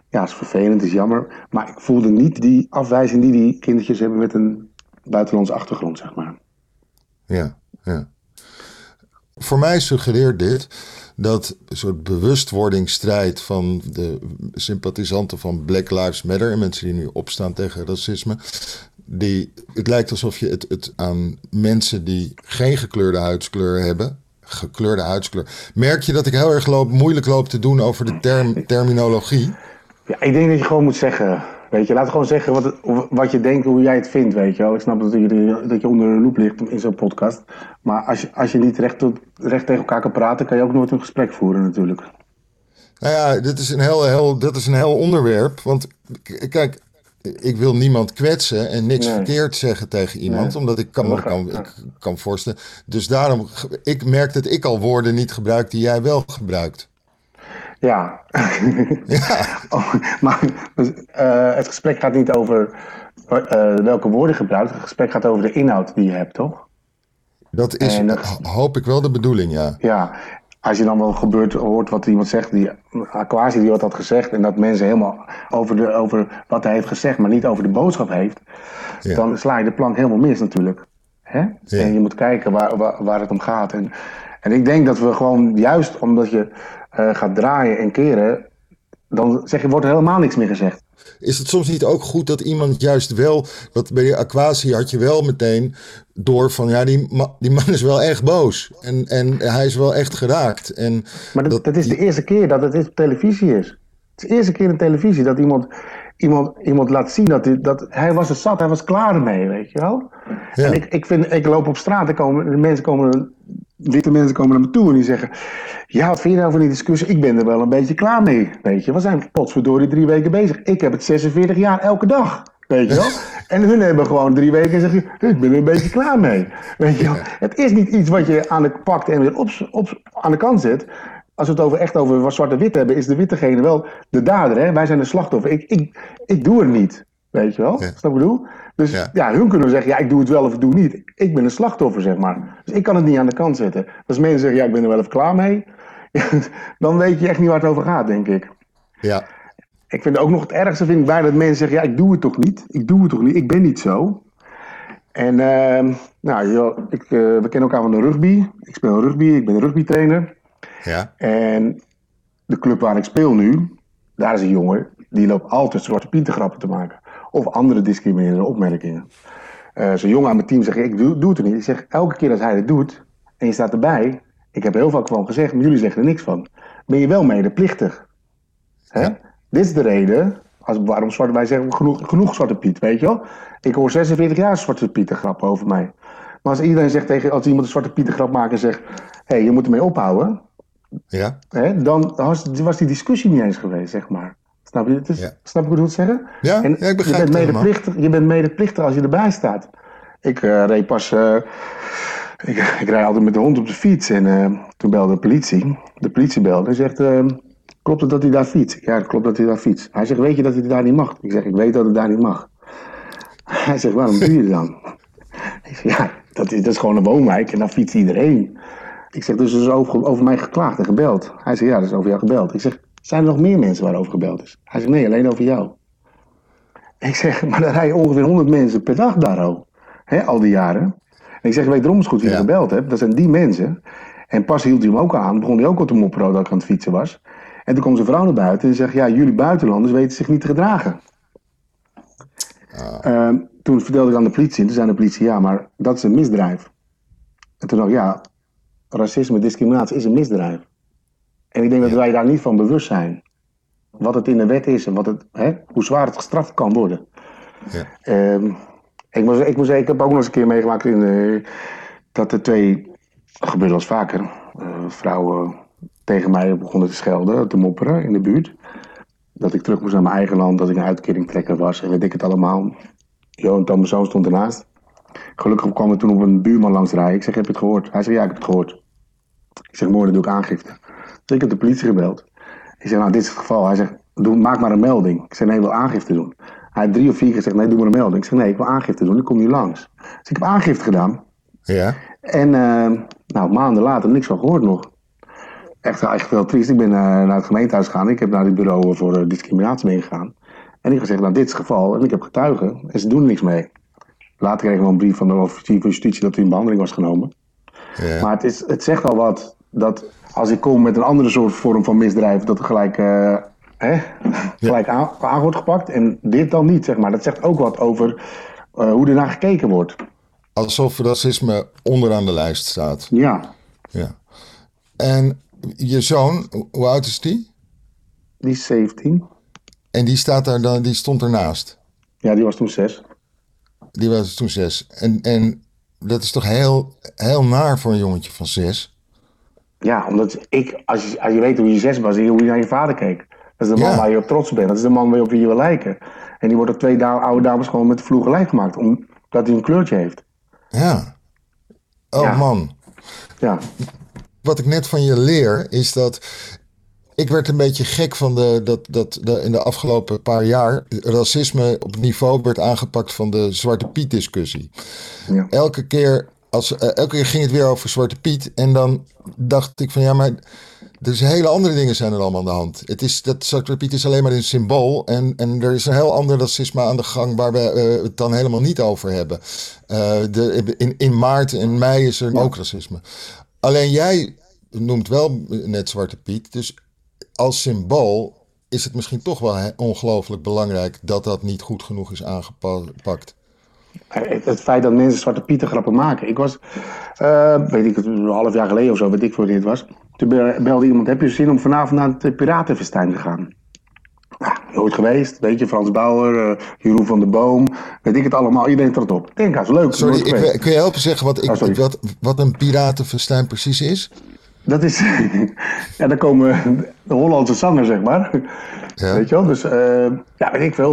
[0.08, 1.46] Ja, is vervelend, is jammer.
[1.50, 4.70] Maar ik voelde niet die afwijzing die die kindertjes hebben met een
[5.04, 6.38] buitenlandse achtergrond, zeg maar.
[7.26, 8.10] Ja, ja.
[9.34, 10.68] Voor mij suggereert dit
[11.16, 14.18] dat een soort bewustwordingsstrijd van de
[14.52, 18.38] sympathisanten van Black Lives Matter en mensen die nu opstaan tegen racisme.
[19.14, 25.02] Die, het lijkt alsof je het, het aan mensen die geen gekleurde huidskleur hebben, gekleurde
[25.02, 25.70] huidskleur.
[25.74, 29.54] Merk je dat ik heel erg loop, moeilijk loop te doen over de term, terminologie?
[30.06, 31.42] Ja, ik denk dat je gewoon moet zeggen
[31.72, 32.74] Weet je, laat gewoon zeggen wat,
[33.10, 34.74] wat je denkt, hoe jij het vindt, weet je wel.
[34.74, 37.42] Ik snap dat je, dat je onder een loep ligt in zo'n podcast.
[37.80, 40.62] Maar als je, als je niet recht, tot, recht tegen elkaar kan praten, kan je
[40.62, 42.00] ook nooit een gesprek voeren natuurlijk.
[42.98, 45.60] Nou ja, dit is een heel, heel, dit is een heel onderwerp.
[45.60, 45.86] Want
[46.48, 46.78] kijk,
[47.22, 50.56] ik wil niemand kwetsen en niks verkeerd zeggen tegen iemand.
[50.56, 52.58] Omdat ik kan, me kan, ik kan voorstellen.
[52.86, 53.48] Dus daarom,
[53.82, 56.88] ik merk dat ik al woorden niet gebruik die jij wel gebruikt.
[57.78, 58.20] Ja.
[59.06, 59.46] ja.
[59.70, 60.40] Oh, maar
[60.76, 62.70] uh, het gesprek gaat niet over
[63.30, 64.70] uh, welke woorden gebruikt.
[64.70, 66.66] Het gesprek gaat over de inhoud die je hebt, toch?
[67.50, 68.00] Dat is,
[68.42, 69.76] hoop ik wel de bedoeling, ja.
[69.78, 70.12] Ja,
[70.62, 72.70] als je dan wel gebeurt, hoort wat iemand zegt, die
[73.10, 76.86] Aquasi die wat had gezegd, en dat mensen helemaal over, de, over wat hij heeft
[76.86, 78.40] gezegd, maar niet over de boodschap heeft,
[79.00, 79.14] ja.
[79.14, 80.86] dan sla je de plank helemaal mis natuurlijk.
[81.22, 81.38] Hè?
[81.64, 81.82] Ja.
[81.82, 83.72] En je moet kijken waar, waar, waar het om gaat.
[83.72, 83.92] En,
[84.40, 86.48] en ik denk dat we gewoon, juist omdat je
[86.98, 88.46] uh, gaat draaien en keren,
[89.08, 90.82] dan zeg je, wordt er helemaal niks meer gezegd.
[91.18, 94.90] Is het soms niet ook goed dat iemand juist wel, wat bij de aquatie had
[94.90, 95.74] je wel meteen
[96.14, 99.94] door van ja, die, die man is wel echt boos en, en hij is wel
[99.94, 100.70] echt geraakt.
[100.70, 101.04] En
[101.34, 103.66] maar dat, dat, is de eerste keer dat het op televisie is.
[104.14, 105.66] Het is de eerste keer in televisie dat iemand,
[106.22, 109.48] iemand, iemand laat zien dat, hij, dat hij was er zat, hij was klaar ermee,
[109.48, 110.10] weet je wel.
[110.54, 110.64] Ja.
[110.64, 113.34] En ik, ik, vind, ik loop op straat, en komen, de mensen komen
[113.76, 115.30] witte mensen komen naar me toe en die zeggen...
[115.86, 117.08] Ja, wat vind je nou van die discussie?
[117.08, 118.92] Ik ben er wel een beetje klaar mee, weet je.
[118.92, 120.62] We zijn potverdorie drie weken bezig.
[120.62, 123.10] Ik heb het 46 jaar elke dag, weet je wel.
[123.48, 124.98] En hun hebben gewoon drie weken en zeggen...
[124.98, 127.16] Ik ben er een beetje klaar mee, weet je wel.
[127.38, 130.36] Het is niet iets wat je aan de pakt en weer op, op, aan de
[130.36, 130.86] kant zet.
[131.42, 132.96] Als we het over, echt over wat zwart en wit hebben...
[132.96, 134.72] is de wittegene wel de dader, hè.
[134.72, 135.50] Wij zijn de slachtoffer.
[135.50, 137.80] Ik, ik, ik doe er niet, weet je wel.
[137.80, 137.86] Ja.
[137.86, 138.46] Snap ik bedoel?
[138.74, 139.32] Dus ja.
[139.32, 141.12] hun kunnen zeggen, ja, ik doe het wel of ik doe het niet.
[141.14, 142.60] Ik ben een slachtoffer, zeg maar.
[142.64, 143.86] Dus ik kan het niet aan de kant zetten.
[144.06, 145.64] Als mensen zeggen, ja, ik ben er wel even klaar mee.
[146.78, 148.50] dan weet je echt niet waar het over gaat, denk ik.
[149.00, 149.24] Ja.
[149.88, 152.12] Ik vind ook nog het ergste, vind ik bij dat mensen zeggen, ja, ik doe
[152.12, 152.64] het toch niet.
[152.66, 154.22] Ik doe het toch niet, ik ben niet zo.
[155.12, 158.46] En uh, nou, ik, uh, we kennen elkaar van de rugby.
[158.60, 160.40] Ik speel rugby, ik ben rugbytrainer.
[160.82, 161.12] Ja.
[161.16, 161.80] En
[162.46, 163.74] de club waar ik speel nu,
[164.16, 169.08] daar is een jongen, die loopt altijd zwarte pietengrappen te maken of andere discriminerende opmerkingen.
[169.74, 171.54] Uh, Zo'n jongen aan mijn team zegt, ik doe, doe, het er niet.
[171.54, 173.04] Ik zeg, elke keer dat hij het doet
[173.36, 176.22] en je staat erbij, ik heb heel vaak gewoon gezegd, maar jullie zeggen er niks
[176.22, 176.46] van,
[176.86, 178.06] ben je wel medeplichtig.
[178.88, 179.08] Hè?
[179.48, 183.06] Dit is de reden, als, waarom zwarte, wij zeggen genoeg, genoeg Zwarte Piet, weet je
[183.06, 183.22] wel.
[183.60, 185.92] Ik hoor 46 jaar Zwarte Pieten grappen over mij.
[186.42, 188.80] Maar als iedereen zegt tegen, als iemand een Zwarte Pieten grap maakt en zegt,
[189.24, 190.40] hé, hey, je moet ermee ophouden.
[191.06, 191.38] Ja.
[191.48, 194.36] Hè, dan was, was die discussie niet eens geweest, zeg maar.
[194.62, 196.26] Snap je, dus, snap ik wat ik zeggen?
[196.40, 199.70] Ja, en ik begrijp je bent, medeplichtig, je bent medeplichtig als je erbij staat.
[200.20, 201.12] Ik uh, reed pas...
[201.12, 201.36] Uh,
[202.44, 204.10] ik, ik rijd altijd met de hond op de fiets.
[204.10, 205.78] En uh, toen belde de politie.
[205.94, 207.02] De politie belde en zegt...
[207.82, 208.78] klopt het dat hij daar fietst?
[208.80, 209.88] Ja, klopt dat hij daar fietst.
[209.92, 211.16] Hij zegt, weet je dat hij daar niet mag?
[211.20, 212.48] Ik zeg, ik weet dat hij daar niet mag.
[213.68, 214.76] Hij zegt, waarom doe je dan?
[215.68, 218.58] Ik zeg, ja, dat is, dat is gewoon een woonwijk en dan fietst iedereen.
[219.12, 221.32] Ik zeg, dus er is over, over mij geklaagd en gebeld.
[221.36, 222.54] Hij zegt, ja, dat is over jou gebeld.
[222.54, 224.60] Ik zeg, zijn er nog meer mensen waarover gebeld is?
[224.64, 225.70] Hij zegt, nee, alleen over jou.
[226.98, 229.56] Ik zeg, maar dan rijden ongeveer 100 mensen per dag daar
[230.04, 230.94] Hè, al die jaren.
[231.42, 232.90] En ik zeg, weet erom eens goed wie je gebeld hebt.
[232.90, 233.82] Dat zijn die mensen.
[234.28, 235.40] En pas hield hij hem ook aan.
[235.40, 237.20] Begon hij ook al te mopperen dat ik aan het fietsen was.
[237.64, 240.40] En toen komt zijn vrouw naar buiten en zegt, ja, jullie buitenlanders weten zich niet
[240.40, 241.00] te gedragen.
[243.06, 243.28] Uh.
[243.62, 246.02] toen vertelde ik aan de politie, en toen zei de politie, ja, maar dat is
[246.02, 246.70] een misdrijf.
[247.58, 248.20] En toen dacht ik, ja,
[248.92, 250.60] racisme, discriminatie is een misdrijf.
[251.48, 253.22] En ik denk dat wij daar niet van bewust zijn.
[253.90, 256.72] Wat het in de wet is en wat het, hè, hoe zwaar het gestraft kan
[256.72, 257.06] worden.
[257.70, 258.34] Ja.
[258.34, 258.56] Um,
[259.10, 261.44] ik, moet, ik, moet zeggen, ik heb ook nog eens een keer meegemaakt in, uh,
[262.12, 262.90] dat er twee,
[263.40, 265.54] gebeurt wel eens vaker, uh, vrouwen
[266.04, 268.54] tegen mij begonnen te schelden, te mopperen in de buurt.
[269.32, 271.90] Dat ik terug moest naar mijn eigen land, dat ik een uitkering trekker was en
[271.90, 272.74] weet ik het allemaal.
[273.30, 274.66] Jo en mijn zoon stond ernaast.
[275.36, 277.14] Gelukkig kwam er toen op een buurman langs rijden.
[277.14, 277.92] Ik zeg, heb je het gehoord?
[277.92, 278.81] Hij zei, ja, ik heb het gehoord.
[279.70, 280.78] Ik zeg, morgen doe ik aangifte.
[281.24, 282.24] Dus ik heb de politie gebeld.
[282.78, 283.66] Ik zeg, nou, dit is het geval.
[283.66, 285.24] Hij zegt, doe, maak maar een melding.
[285.24, 286.34] Ik zeg, nee, ik wil aangifte doen.
[286.70, 288.16] Hij heeft drie of vier gezegd, nee, doe maar een melding.
[288.16, 289.90] Ik zeg, nee, ik wil aangifte doen, ik kom nu langs.
[289.96, 291.24] Dus ik heb aangifte gedaan.
[291.62, 291.94] Ja.
[292.20, 294.90] En uh, nou, maanden later niks van gehoord nog.
[295.80, 296.70] Echt, echt heel triest.
[296.70, 298.08] Ik ben uh, naar het gemeentehuis gegaan.
[298.08, 300.34] Ik heb naar het bureau voor uh, discriminatie meegegaan.
[300.80, 301.94] En ik heb gezegd, nou dit is het geval.
[301.94, 302.80] En ik heb getuigen.
[302.86, 303.70] En ze doen er niks mee.
[304.38, 306.80] Later kreeg ik nog een brief van de officier van justitie dat hij in behandeling
[306.80, 307.32] was genomen.
[307.96, 308.22] Ja.
[308.22, 311.52] Maar het, is, het zegt al wat dat als ik kom met een andere soort
[311.52, 313.36] vorm van misdrijf, dat er gelijk, uh,
[313.76, 314.02] hè,
[314.60, 315.88] gelijk aan, aan, wordt gepakt.
[315.88, 317.10] En dit dan niet, zeg maar.
[317.10, 318.22] Dat zegt ook wat over
[318.70, 319.96] hoe er naar gekeken wordt.
[320.52, 323.06] Alsof racisme onderaan de lijst staat.
[323.10, 323.54] Ja.
[323.90, 324.14] ja.
[324.96, 325.40] En
[325.76, 327.50] je zoon, hoe oud is die?
[328.38, 329.24] Die is 17.
[329.90, 331.78] En die, staat daar dan, die stond ernaast?
[332.18, 333.02] Ja, die was toen zes.
[333.90, 334.86] Die was toen zes.
[334.86, 335.64] En, en
[336.04, 338.96] dat is toch heel, heel naar voor een jongetje van zes?
[339.78, 342.56] Ja, omdat ik, als je, als je weet hoe je zes was, hoe je naar
[342.56, 343.26] je vader keek.
[343.56, 343.96] Dat is de man ja.
[343.96, 344.68] waar je op trots bent.
[344.68, 345.98] Dat is de man op wie je wil lijken.
[346.38, 348.76] En die wordt door twee da oude dames gewoon met de vloer gelijk gemaakt.
[348.76, 350.24] Omdat hij een kleurtje heeft.
[350.68, 351.16] Ja.
[352.10, 352.36] Oh Ja.
[352.36, 352.76] man.
[353.38, 353.58] Ja.
[354.42, 356.26] Wat ik net van je leer is dat.
[357.14, 360.84] Ik werd een beetje gek van de, dat, dat de, in de afgelopen paar jaar
[360.88, 364.70] racisme op het niveau werd aangepakt van de Zwarte Piet discussie.
[365.30, 365.46] Ja.
[365.50, 368.50] Elke keer, als, eh, elke keer ging het weer over Zwarte Piet.
[368.54, 369.04] En dan
[369.36, 370.30] dacht ik van ja, maar
[371.02, 372.82] er zijn hele andere dingen zijn er allemaal aan de hand.
[372.84, 375.06] Het is, dat Zwarte Piet is alleen maar een symbool.
[375.06, 378.16] En, en er is een heel ander racisme aan de gang waar we eh, het
[378.16, 379.40] dan helemaal niet over hebben.
[379.88, 383.00] Uh, de, in, in maart en mei is er ook racisme.
[383.60, 384.36] Alleen jij
[384.70, 386.52] noemt wel net Zwarte Piet.
[386.52, 386.74] Dus
[387.42, 388.34] als symbool
[388.68, 393.34] is het misschien toch wel ongelooflijk belangrijk dat dat niet goed genoeg is aangepakt.
[394.08, 396.28] Het feit dat mensen Zwarte Pieten grappen maken.
[396.28, 396.58] Ik was,
[397.22, 399.86] uh, weet ik het, een half jaar geleden of zo, weet ik voor dit was.
[400.16, 400.28] Toen
[400.62, 403.54] belde iemand, heb je zin om vanavond naar het Piratenfestijn te gaan?
[404.38, 408.34] Nou, nooit geweest, weet je, Frans Bauer, uh, Jeroen van der Boom, weet ik het
[408.34, 409.30] allemaal, iedereen trot op.
[409.34, 409.92] Denk, dat is leuk.
[409.92, 414.10] Sorry, ik, kun je helpen zeggen wat, ik, oh, wat, wat een Piratenfestijn precies is?
[414.64, 415.02] Dat is,
[415.98, 418.30] ja, dan komen de Hollandse zangers, zeg maar.
[418.94, 419.14] Ja.
[419.14, 419.72] Weet je wel, dus, uh,
[420.36, 420.78] ja, weet ik.
[420.78, 420.86] Uh,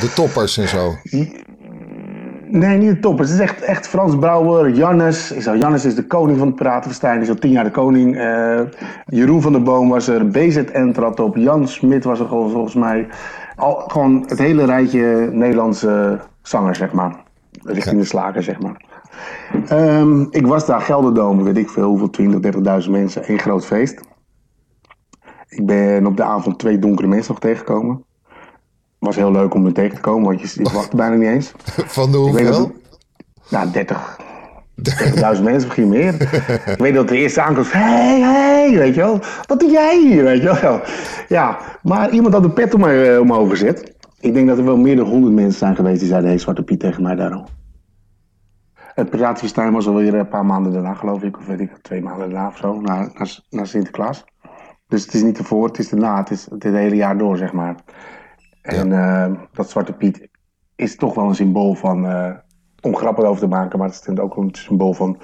[0.00, 0.94] de toppers en zo.
[2.48, 3.30] Nee, niet de toppers.
[3.30, 5.32] Het is echt, echt Frans Brouwer, Jannes.
[5.32, 7.20] Ik zou, Jannes is de koning van het Piratenfestijn.
[7.20, 8.16] Is al tien jaar de koning.
[8.16, 8.60] Uh,
[9.06, 10.28] Jeroen van der Boom was er.
[10.28, 11.36] BZN trad op.
[11.36, 13.06] Jan Smit was er volgens mij.
[13.56, 17.14] Al, gewoon het hele rijtje Nederlandse zangers, zeg maar.
[17.62, 18.84] Richting de slager, zeg maar.
[19.72, 23.24] Um, ik was daar, Gelderdoom, weet ik veel, hoeveel, 20, 30.000 mensen.
[23.24, 24.00] Één groot feest.
[25.48, 28.04] Ik ben op de avond twee donkere mensen nog tegengekomen.
[28.98, 31.52] Was heel leuk om me tegen te komen, want je, je wachtte bijna niet eens.
[31.98, 32.72] Van de hoeveel?
[33.50, 34.18] Nou, 30.
[34.76, 36.14] 30.000 mensen, misschien meer.
[36.66, 39.20] ik weet dat de eerste aankomst, hey, hey, weet je wel.
[39.46, 40.80] Wat doe jij hier, weet je wel.
[41.28, 43.94] Ja, maar iemand had een pet om mij uh, omhoog gezet.
[44.20, 46.62] Ik denk dat er wel meer dan 100 mensen zijn geweest die zeiden, hey, Zwarte
[46.62, 47.46] Piet tegen mij daarom.
[48.96, 51.38] Het Piratenfestijn was alweer een paar maanden daarna, geloof ik.
[51.38, 54.24] Of weet ik, twee maanden daarna of zo, naar, naar, naar Sinterklaas.
[54.88, 56.18] Dus het is niet ervoor, het is erna.
[56.18, 57.76] Het is het hele jaar door, zeg maar.
[58.62, 59.28] En ja.
[59.28, 60.28] uh, dat Zwarte Piet
[60.76, 62.30] is toch wel een symbool van, uh,
[62.80, 65.20] om grappen over te maken, maar het is ook een symbool van,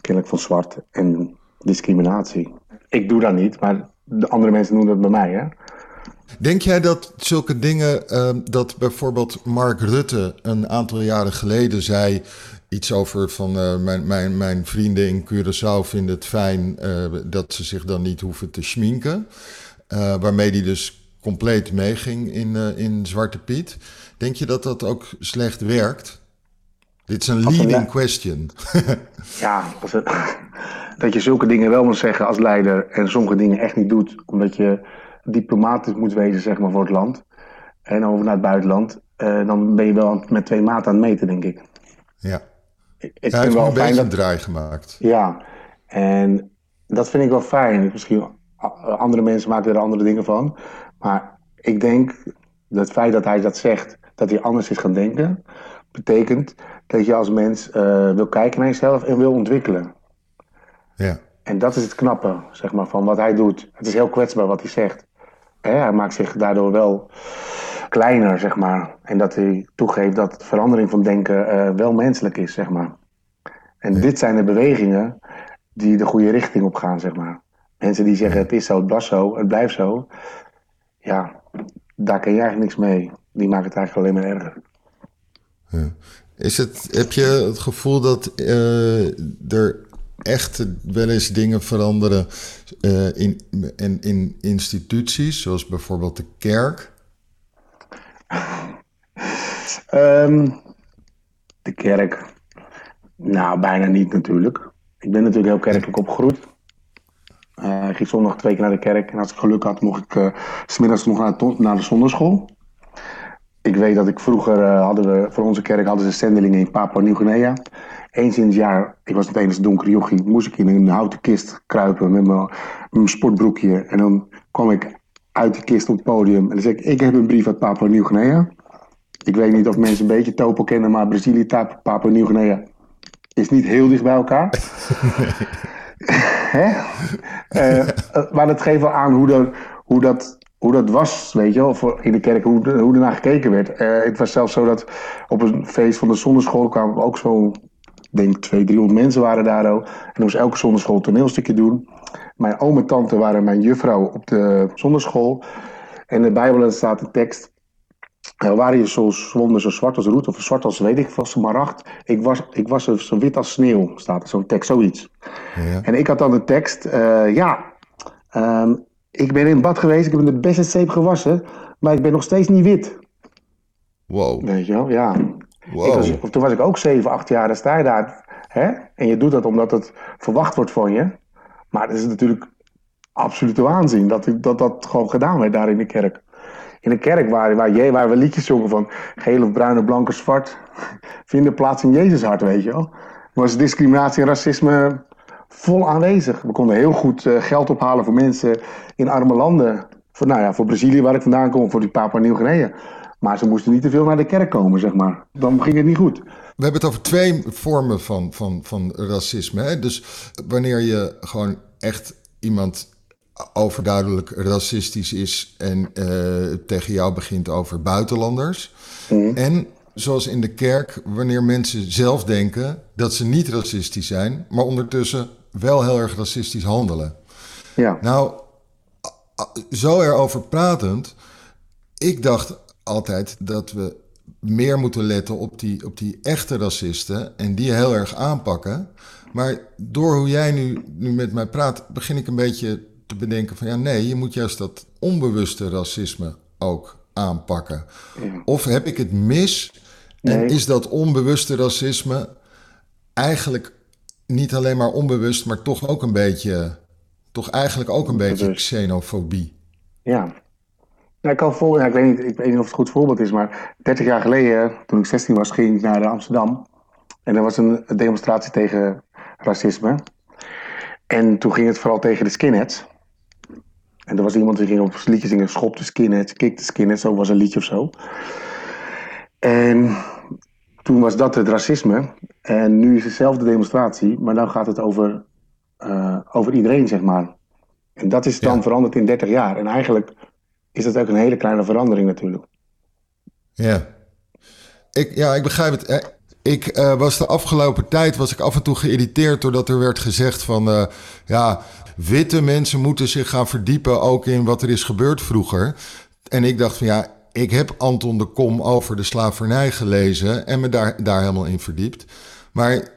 [0.00, 2.54] kennelijk van zwart en discriminatie.
[2.88, 5.44] Ik doe dat niet, maar de andere mensen doen dat bij mij, hè.
[6.38, 12.22] Denk jij dat zulke dingen, uh, dat bijvoorbeeld Mark Rutte een aantal jaren geleden zei
[12.68, 17.52] iets over van uh, mijn, mijn, mijn vrienden in Curaçao vinden het fijn uh, dat
[17.52, 19.26] ze zich dan niet hoeven te schminken.
[19.88, 23.76] Uh, waarmee die dus compleet meeging in, in Zwarte Piet.
[24.16, 26.24] Denk je dat dat ook slecht werkt?
[27.04, 28.50] Dit is een leading een, question.
[29.40, 29.64] ja,
[30.98, 34.14] dat je zulke dingen wel moet zeggen als leider en sommige dingen echt niet doet,
[34.24, 34.78] omdat je
[35.24, 37.22] diplomatisch moet wezen zeg maar, voor het land
[37.82, 41.26] en over naar het buitenland, dan ben je wel met twee maten aan het meten,
[41.26, 41.60] denk ik.
[42.98, 43.96] Ik Hij heeft wel een dat...
[43.96, 44.96] een draai gemaakt.
[44.98, 45.42] Ja,
[45.86, 46.50] en
[46.86, 47.90] dat vind ik wel fijn.
[47.92, 48.28] Misschien
[48.98, 50.56] andere mensen maken er andere dingen van.
[50.98, 52.14] Maar ik denk
[52.68, 55.44] dat het feit dat hij dat zegt, dat hij anders is gaan denken,
[55.90, 56.54] betekent
[56.86, 57.74] dat je als mens uh,
[58.14, 59.94] wil kijken naar jezelf en wil ontwikkelen.
[60.94, 61.18] Ja.
[61.42, 63.70] En dat is het knappe, zeg maar, van wat hij doet.
[63.72, 65.06] Het is heel kwetsbaar wat hij zegt.
[65.60, 65.70] Hè?
[65.70, 67.10] Hij maakt zich daardoor wel
[67.88, 68.94] kleiner, zeg maar.
[69.02, 72.94] En dat hij toegeeft dat verandering van denken uh, wel menselijk is, zeg maar.
[73.78, 74.00] En ja.
[74.00, 75.18] dit zijn de bewegingen
[75.72, 77.40] die de goede richting op gaan, zeg maar.
[77.78, 80.08] Mensen die zeggen het is zo, het was zo, het blijft zo.
[80.98, 81.40] Ja,
[81.94, 83.10] daar kan je eigenlijk niks mee.
[83.32, 84.62] Die maken het eigenlijk alleen maar erger.
[85.68, 85.92] Ja.
[86.36, 89.86] Is het, heb je het gevoel dat uh, er
[90.22, 92.26] echt wel eens dingen veranderen
[92.80, 93.40] uh, in,
[93.76, 96.92] in, in instituties, zoals bijvoorbeeld de kerk?
[99.94, 100.60] Um,
[101.62, 102.34] de kerk.
[103.16, 104.70] Nou, bijna niet natuurlijk.
[104.98, 106.38] Ik ben natuurlijk heel kerkelijk opgegroeid.
[107.62, 109.10] Uh, ik ging zondag twee keer naar de kerk.
[109.10, 110.26] En als ik geluk had, mocht ik uh,
[110.66, 112.48] smiddags nog naar, naar de zonderschool.
[113.62, 116.70] Ik weet dat ik vroeger uh, hadden we voor onze kerk hadden ze zendelingen in
[116.70, 117.52] Papua Nieuw-Guinea.
[118.10, 121.20] Eens in het jaar, ik was het enige donkere jochie, moest ik in een houten
[121.20, 122.48] kist kruipen met
[122.90, 123.78] mijn sportbroekje.
[123.78, 124.98] En dan kwam ik
[125.36, 127.58] uit de kist op het podium en dan zei ik, ik heb een brief uit
[127.58, 128.48] Papua Nieuw-Guinea.
[129.24, 131.46] Ik weet niet of mensen een beetje Topo kennen, maar Brazilië,
[131.82, 132.62] Papua Nieuw-Guinea
[133.32, 134.50] is niet heel dicht bij elkaar.
[136.56, 136.68] Hè?
[137.50, 137.88] Uh,
[138.32, 139.48] maar dat geeft wel aan hoe dat,
[139.84, 143.00] hoe dat, hoe dat was, weet je wel, voor in de kerk, hoe, hoe er
[143.00, 143.80] naar gekeken werd.
[143.80, 144.86] Uh, het was zelfs zo dat
[145.28, 147.54] op een feest van de zonderschool kwamen ook zo'n,
[148.10, 149.84] denk 200, 300 mensen waren daar ook.
[149.84, 151.88] En dan moest elke zonderschool een toneelstukje doen.
[152.36, 155.42] Mijn oom en tante waren mijn juffrouw op de zonderschool.
[156.06, 157.54] En in de Bijbel staat een tekst
[158.36, 161.88] waren je zo zwonden zo zwart als roet of zwart als weet ik van smaragd.
[162.04, 165.08] Ik was, ik was zo wit als sneeuw, staat er zo'n tekst, zoiets.
[165.54, 165.82] Ja.
[165.82, 167.64] En ik had dan de tekst, uh, ja,
[168.36, 171.44] um, ik ben in bad geweest, ik heb de beste zeep gewassen,
[171.78, 172.98] maar ik ben nog steeds niet wit.
[174.06, 174.44] Wow.
[174.44, 175.16] Weet je wel, ja.
[175.72, 175.94] Wow.
[175.94, 178.24] Was, toen was ik ook 7, 8 jaar, dan sta je daar.
[178.48, 178.70] Hè?
[178.94, 181.10] En je doet dat omdat het verwacht wordt van je.
[181.76, 182.46] Maar het is natuurlijk
[183.12, 186.22] absolute waanzin dat, dat dat gewoon gedaan werd daar in de kerk
[186.80, 190.08] in een kerk waar, waar, waar we liedjes zongen van geel of bruin of blank
[190.08, 190.56] of zwart,
[191.32, 192.90] vinden plaats in Jezus hart, weet je wel.
[193.34, 195.04] was discriminatie en racisme
[195.48, 196.42] vol aanwezig.
[196.42, 198.60] We konden heel goed uh, geld ophalen voor mensen
[198.96, 199.86] in arme landen.
[200.12, 202.72] Voor, nou ja, voor Brazilië, waar ik vandaan kom, voor die Papua Nieuw-Guinea.
[203.18, 205.26] Maar ze moesten niet te veel naar de kerk komen, zeg maar.
[205.32, 206.18] Dan ging het niet goed.
[206.56, 209.62] We hebben het over twee vormen van, van, van racisme.
[209.62, 209.78] Hè?
[209.78, 210.04] Dus
[210.48, 212.88] wanneer je gewoon echt iemand
[213.52, 218.74] overduidelijk racistisch is en uh, tegen jou begint over buitenlanders.
[219.08, 219.36] Mm.
[219.36, 224.64] En zoals in de kerk, wanneer mensen zelf denken dat ze niet racistisch zijn, maar
[224.64, 227.16] ondertussen wel heel erg racistisch handelen.
[227.74, 227.98] Ja.
[228.00, 228.40] Nou,
[229.70, 231.14] zo erover pratend,
[231.98, 233.96] ik dacht altijd dat we
[234.40, 238.88] meer moeten letten op die, op die echte racisten en die heel erg aanpakken.
[239.36, 243.56] Maar door hoe jij nu, nu met mij praat, begin ik een beetje te bedenken
[243.56, 247.84] van ja, nee, je moet juist dat onbewuste racisme ook aanpakken.
[248.44, 249.72] Of heb ik het mis
[250.22, 252.28] en is dat onbewuste racisme
[253.12, 253.72] eigenlijk
[254.26, 256.78] niet alleen maar onbewust, maar toch ook een beetje,
[257.32, 259.56] toch eigenlijk ook een beetje xenofobie?
[260.02, 260.20] Ja.
[261.20, 263.20] Nou, ik, kan vol, ik, weet niet, ik weet niet of het een goed voorbeeld
[263.20, 266.66] is, maar 30 jaar geleden, toen ik 16 was, ging ik naar Amsterdam.
[267.22, 269.02] En er was een demonstratie tegen
[269.36, 269.98] racisme.
[271.06, 272.84] En toen ging het vooral tegen de skinheads.
[274.04, 277.02] En er was iemand die ging op liedjes zingen, schop de skinheads, kick de skinheads,
[277.02, 277.90] zo was een liedje of zo.
[279.38, 279.96] En
[280.82, 282.08] toen was dat het racisme.
[282.40, 285.24] En nu is het dezelfde demonstratie, maar dan gaat het over,
[285.78, 287.34] uh, over iedereen, zeg maar.
[287.92, 289.56] En dat is dan veranderd in 30 jaar.
[289.56, 290.12] En eigenlijk
[290.72, 292.44] is dat ook een hele kleine verandering natuurlijk.
[293.52, 293.86] Ja,
[294.92, 296.15] ik, ja, ik begrijp het.
[296.46, 299.98] Ik uh, was de afgelopen tijd was ik af en toe geïrriteerd doordat er werd
[299.98, 300.84] gezegd van uh,
[301.26, 301.62] ja,
[301.96, 305.74] witte mensen moeten zich gaan verdiepen ook in wat er is gebeurd vroeger.
[306.28, 310.60] En ik dacht van ja, ik heb Anton de Kom over de slavernij gelezen en
[310.60, 312.04] me daar, daar helemaal in verdiept.
[312.52, 312.88] Maar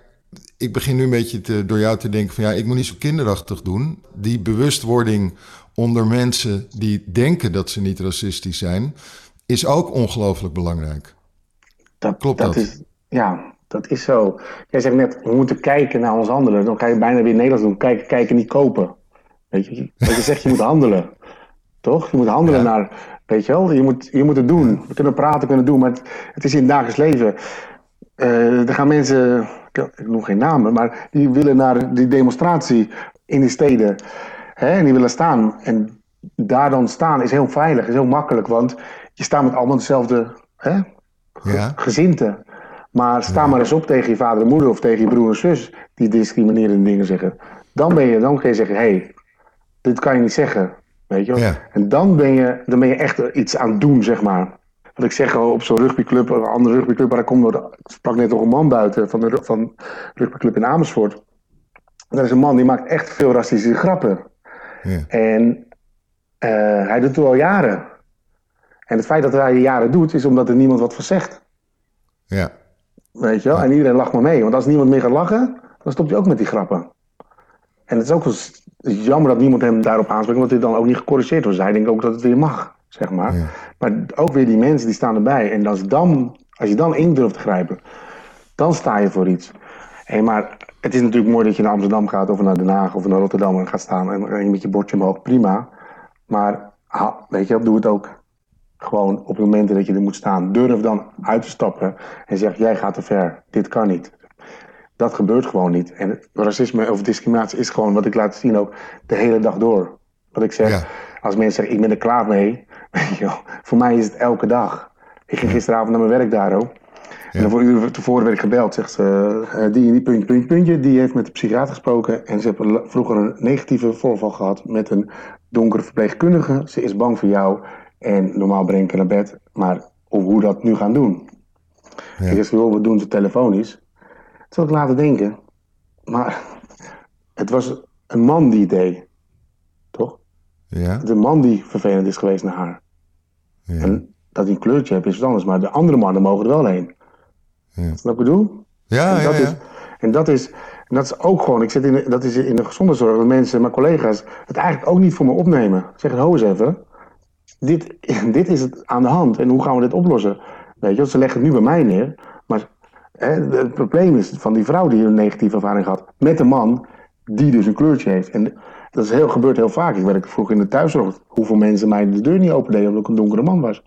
[0.58, 2.86] ik begin nu een beetje te, door jou te denken van ja, ik moet niet
[2.86, 4.04] zo kinderachtig doen.
[4.16, 5.38] Die bewustwording
[5.74, 8.96] onder mensen die denken dat ze niet racistisch zijn,
[9.46, 11.16] is ook ongelooflijk belangrijk.
[11.98, 12.54] Dat, Klopt dat?
[12.54, 12.64] dat?
[12.64, 14.39] Is, ja, dat is zo.
[14.69, 16.65] Jij zegt net, we moeten kijken naar ons handelen.
[16.65, 17.78] Dan ga je bijna weer Nederlands doen.
[17.78, 18.95] Kijken, kijken, niet kopen.
[19.50, 21.10] Weet je, wat je zegt, je moet handelen.
[21.82, 22.12] Toch?
[22.12, 22.91] Je moet handelen naar,
[23.26, 24.86] weet je wel, je moet, je moet het doen.
[24.88, 26.02] We kunnen praten, kunnen doen, maar het,
[26.34, 27.36] het is in het dagelijks leven.
[28.15, 32.89] Uh, er gaan mensen, ik noem geen namen, maar die willen naar die demonstratie
[33.26, 33.95] in die steden.
[34.54, 35.60] Hè, en die willen staan.
[35.63, 36.02] En
[36.36, 38.76] daar dan staan is heel veilig, is heel makkelijk, want
[39.13, 40.80] je staat met allemaal dezelfde hè,
[41.43, 41.72] ja.
[41.76, 42.43] gezinten.
[42.89, 45.36] Maar sta maar eens op tegen je vader en moeder of tegen je broer en
[45.36, 47.38] zus die discriminerende dingen zeggen.
[47.73, 49.13] Dan, ben je, dan kun je zeggen, hé, hey,
[49.82, 50.73] dit kan je niet zeggen.
[51.08, 54.21] Weet je En dan ben, je, dan ben je echt iets aan het doen, zeg
[54.21, 54.58] maar.
[54.93, 58.30] Wat ik zeg op zo'n rugbyclub, een andere rugbyclub, waar ik kom, ik sprak net
[58.30, 59.73] nog een man buiten van de van
[60.13, 61.23] rugbyclub in Amersfoort.
[62.10, 64.19] dat is een man die maakt echt veel racistische grappen.
[64.84, 64.99] Ja.
[65.08, 65.67] En
[66.39, 67.88] uh, hij doet het al jaren.
[68.86, 71.41] En het feit dat hij jaren doet, is omdat er niemand wat van zegt.
[72.25, 72.52] Ja.
[73.12, 73.62] Weet je wel?
[73.62, 74.41] En iedereen lacht maar mee.
[74.41, 76.91] Want als niemand meer gaat lachen, dan stopt hij ook met die grappen.
[77.86, 78.26] En het is ook
[78.82, 81.60] jammer dat niemand hem daarop aanspreekt, omdat hij dan ook niet gecorrigeerd wordt.
[81.60, 83.34] Hij denkt ook dat het weer mag, zeg maar.
[83.78, 85.52] Maar ook weer die mensen die staan erbij.
[85.52, 87.80] En als, dan, als je dan in durft te grijpen,
[88.56, 89.52] dan sta je voor iets.
[90.04, 92.95] Hey, maar het is natuurlijk mooi dat je naar Amsterdam gaat of naar Den Haag
[92.95, 95.69] of naar Rotterdam en gaat staan en met je bordje omhoog, prima.
[96.26, 96.72] Maar
[97.30, 98.18] weet je, doe het ook
[98.82, 100.52] gewoon op momenten dat je er moet staan.
[100.52, 104.18] Durf dan uit te stappen en zeg: Jij gaat te ver, dit kan niet.
[104.96, 105.94] Dat gebeurt gewoon niet.
[105.94, 108.74] En racisme of discriminatie is gewoon wat ik laat zien ook
[109.06, 109.98] de hele dag door.
[110.32, 110.88] Wat ik zeg,
[111.22, 112.65] als mensen zeggen: Ik ben er klaar mee.
[113.68, 114.92] Voor mij is het elke dag.
[115.26, 116.72] Ik ging gisteravond naar mijn werk daar ook.
[117.32, 118.74] En dan voor uren tevoren werd ik gebeld.
[118.74, 119.04] Zegt ze,
[119.56, 120.80] uh, die en die puntje, puntje, puntje.
[120.80, 122.28] Die heeft met de psychiater gesproken.
[122.28, 125.10] En ze hebben vroeger een negatieve voorval gehad met een
[125.50, 126.62] donkere verpleegkundige.
[126.65, 127.60] Ze is bang voor jou.
[128.00, 129.40] En normaal breng ik haar naar bed.
[129.54, 131.30] Maar of hoe dat nu gaan doen.
[132.20, 132.26] Ja.
[132.26, 133.80] Ik zeg, we doen het telefonisch.
[134.38, 135.40] Dat zal ik laten denken.
[136.04, 136.42] Maar
[137.34, 139.08] het was een man die deed.
[139.92, 140.20] Toch?
[140.68, 141.00] Ja.
[141.00, 142.82] Het een man die vervelend is geweest naar haar.
[143.64, 143.82] Ja.
[143.82, 145.46] En dat hij een kleurtje heeft is wat anders.
[145.46, 146.96] Maar de andere mannen mogen er wel heen.
[147.70, 147.96] Ja.
[147.96, 148.66] Snap ik bedoel?
[148.86, 149.56] Ja, en dat ja, Is,
[150.00, 150.50] en dat is,
[150.88, 153.62] en dat is ook gewoon, ik zit in, dat is in de gezondheidszorg, dat mensen,
[153.62, 155.86] mijn collega's, het eigenlijk ook niet voor me opnemen.
[155.96, 156.78] Zeggen, ho eens even,
[157.60, 157.95] dit,
[158.38, 160.38] dit is het aan de hand en hoe gaan we dit oplossen?
[160.80, 162.67] Weet je, ze leggen het nu bij mij neer, maar
[163.12, 166.86] hè, het probleem is van die vrouw die een negatieve ervaring had met een man
[167.24, 168.30] die dus een kleurtje heeft.
[168.30, 168.54] En
[168.91, 169.95] dat is heel, gebeurt heel vaak.
[169.95, 171.19] Ik werkte vroeger in de thuiszorg.
[171.28, 173.84] Hoeveel mensen mij de deur niet opendeden omdat ik een donkere man was.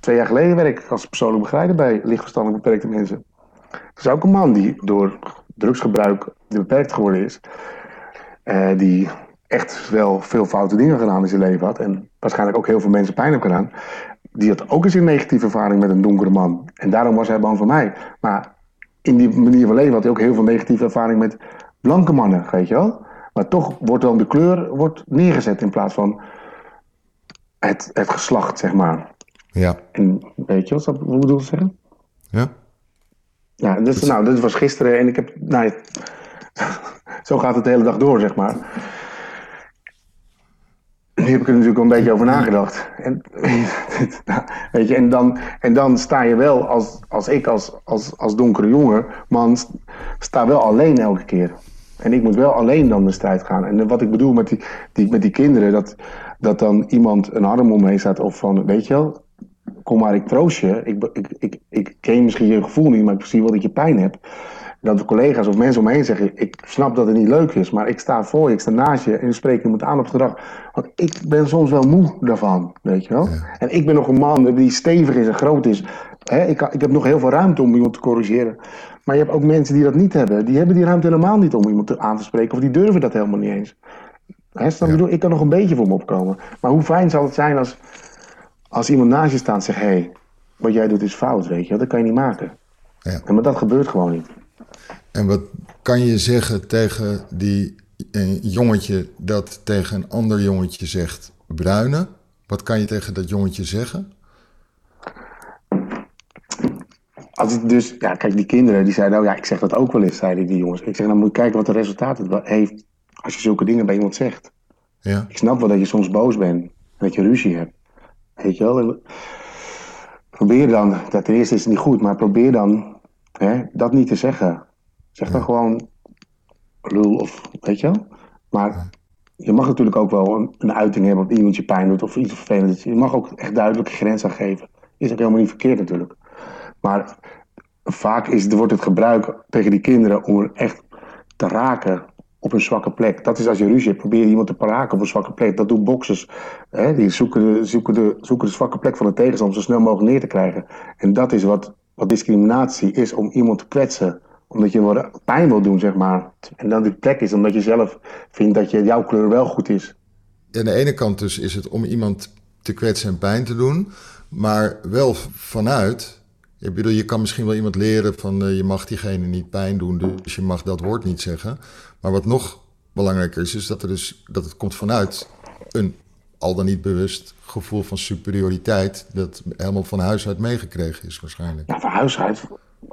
[0.00, 3.24] Twee jaar geleden werk ik als persoonlijk begeleider bij lichtverstandelijk beperkte mensen.
[3.70, 5.18] Er is ook een man die door
[5.54, 7.40] drugsgebruik beperkt geworden is.
[8.44, 9.08] Uh, die
[9.50, 11.78] echt wel veel foute dingen gedaan in zijn leven had.
[11.78, 13.70] En waarschijnlijk ook heel veel mensen pijn heeft gedaan.
[14.32, 16.68] Die had ook eens een negatieve ervaring met een donkere man.
[16.74, 17.92] En daarom was hij bang voor mij.
[18.20, 18.54] Maar
[19.02, 21.36] in die manier van leven had hij ook heel veel negatieve ervaring met
[21.80, 23.06] blanke mannen, weet je wel.
[23.32, 26.20] Maar toch wordt dan de kleur wordt neergezet in plaats van
[27.58, 29.14] het, het geslacht, zeg maar.
[29.46, 29.76] Ja.
[29.92, 31.78] En weet je wat, wat bedoel ik zeggen?
[32.30, 32.48] Ja.
[33.54, 35.72] Ja, dus, nou, dit was gisteren en ik heb, nou,
[37.22, 38.56] zo gaat het de hele dag door, zeg maar.
[41.30, 42.88] Heb ik er natuurlijk een beetje over nagedacht.
[42.96, 43.22] En,
[44.72, 48.36] weet je, en, dan, en dan sta je wel, als, als ik als, als, als
[48.36, 49.56] donkere jongen, man,
[50.18, 51.52] sta wel alleen elke keer.
[51.96, 53.64] En ik moet wel alleen dan de strijd gaan.
[53.64, 54.60] En wat ik bedoel met die,
[54.92, 55.96] die, met die kinderen, dat,
[56.38, 59.22] dat dan iemand een arm om me heen staat of van, weet je wel,
[59.82, 60.80] kom maar, ik troost je.
[60.84, 63.68] Ik, ik, ik, ik ken misschien je gevoel niet, maar ik zie wel dat je
[63.68, 64.18] pijn hebt.
[64.80, 67.52] Dat de collega's of mensen om me heen zeggen, ik snap dat het niet leuk
[67.52, 69.98] is, maar ik sta voor je, ik sta naast je en we spreken iemand aan
[69.98, 70.38] op het gedrag.
[70.72, 73.28] Want ik ben soms wel moe daarvan, weet je wel.
[73.58, 75.84] En ik ben nog een man die stevig is en groot is.
[76.24, 78.56] He, ik, ik heb nog heel veel ruimte om iemand te corrigeren.
[79.04, 80.44] Maar je hebt ook mensen die dat niet hebben.
[80.44, 82.54] Die hebben die ruimte helemaal niet om iemand aan te spreken.
[82.54, 83.76] Of die durven dat helemaal niet eens.
[84.52, 84.86] He, ja.
[84.86, 86.36] bedoel, ik kan nog een beetje voor me opkomen.
[86.60, 87.78] Maar hoe fijn zal het zijn als,
[88.68, 89.78] als iemand naast je staat en zegt...
[89.78, 90.12] hé, hey,
[90.56, 92.52] wat jij doet is fout, weet je Dat kan je niet maken.
[92.98, 93.20] Ja.
[93.32, 94.26] Maar dat gebeurt gewoon niet.
[95.10, 95.40] En wat
[95.82, 97.74] kan je zeggen tegen die
[98.10, 102.06] een jongetje dat tegen een ander jongetje zegt bruine?
[102.46, 104.12] Wat kan je tegen dat jongetje zeggen?
[107.32, 109.92] Als ik dus, ja, kijk, die kinderen die zeiden, nou ja, ik zeg dat ook
[109.92, 110.80] wel eens, zeiden die jongens.
[110.80, 113.86] Ik zeg, dan moet je kijken wat de resultaat het heeft als je zulke dingen
[113.86, 114.50] bij iemand zegt.
[115.00, 115.26] Ja.
[115.28, 117.72] Ik snap wel dat je soms boos bent en dat je ruzie hebt.
[118.34, 119.02] Weet je wel?
[120.30, 122.99] Probeer dan, dat ten eerste is het niet goed, maar probeer dan
[123.44, 124.66] hè, dat niet te zeggen.
[125.10, 125.88] Zeg dan gewoon
[126.82, 128.06] lul of weet je wel.
[128.50, 128.90] Maar
[129.36, 132.16] je mag natuurlijk ook wel een, een uiting hebben op iemand je pijn doet of
[132.16, 132.82] iets vervelends.
[132.82, 134.68] Je mag ook echt duidelijke grenzen geven.
[134.96, 136.14] Is ook helemaal niet verkeerd natuurlijk.
[136.80, 137.16] Maar
[137.84, 140.82] vaak is, wordt het gebruik tegen die kinderen om er echt
[141.36, 142.04] te raken
[142.38, 143.24] op een zwakke plek.
[143.24, 145.56] Dat is als je ruzie hebt, probeer iemand te raken op een zwakke plek.
[145.56, 146.28] Dat doen boxers.
[146.70, 146.94] Hè?
[146.94, 150.10] Die zoeken de, zoeken, de, zoeken de zwakke plek van de tegenstander zo snel mogelijk
[150.10, 150.66] neer te krijgen.
[150.96, 154.20] En dat is wat, wat discriminatie is, om iemand te kwetsen.
[154.46, 156.30] Omdat je pijn wil doen, zeg maar.
[156.56, 157.98] En dan die plek is omdat je zelf
[158.30, 159.94] vindt dat je, jouw kleur wel goed is.
[160.52, 162.32] Aan de ene kant dus is het om iemand
[162.62, 163.88] te kwetsen en pijn te doen.
[164.28, 166.20] Maar wel vanuit
[166.60, 169.78] ik bedoel, je kan misschien wel iemand leren van uh, je mag diegene niet pijn
[169.78, 171.58] doen, dus je mag dat woord niet zeggen.
[172.00, 172.60] Maar wat nog
[172.92, 175.28] belangrijker is, is dat, er dus, dat het komt vanuit
[175.70, 175.94] een
[176.40, 181.68] al dan niet bewust gevoel van superioriteit, dat helemaal van huis uit meegekregen is waarschijnlijk.
[181.68, 182.42] Ja, van huis uit.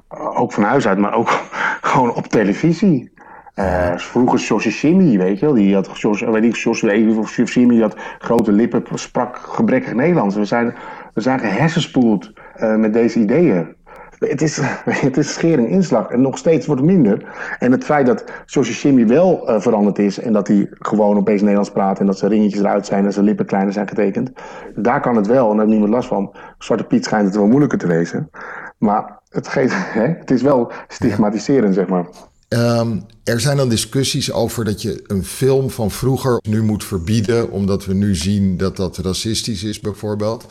[0.08, 1.30] Ook van huis uit, maar ook
[1.92, 3.12] gewoon op televisie.
[3.56, 4.40] Uh, vroeger
[4.72, 8.84] Simi, weet je wel, die had, Jos, weet ik, Josie of die had grote lippen,
[8.94, 10.36] sprak gebrekkig Nederlands.
[10.36, 10.76] We zijn,
[11.14, 13.76] we zijn gehersenspoeld uh, met deze ideeën.
[14.20, 14.60] Het is,
[15.08, 17.26] het is schering inslag en nog steeds wordt het minder.
[17.60, 21.72] En het feit dat Josie wel uh, veranderd is en dat hij gewoon opeens Nederlands
[21.72, 24.32] praat en dat zijn ringetjes eruit zijn en zijn lippen kleiner zijn getekend,
[24.76, 26.36] daar kan het wel en daar heeft niemand last van.
[26.58, 28.30] Zwarte Piet schijnt het wel moeilijker te wezen.
[28.78, 29.54] Maar het,
[30.00, 32.08] hè, het is wel stigmatiserend, zeg maar.
[32.48, 37.52] Ehm, er zijn dan discussies over dat je een film van vroeger nu moet verbieden,
[37.52, 40.46] omdat we nu zien dat dat racistisch is, bijvoorbeeld.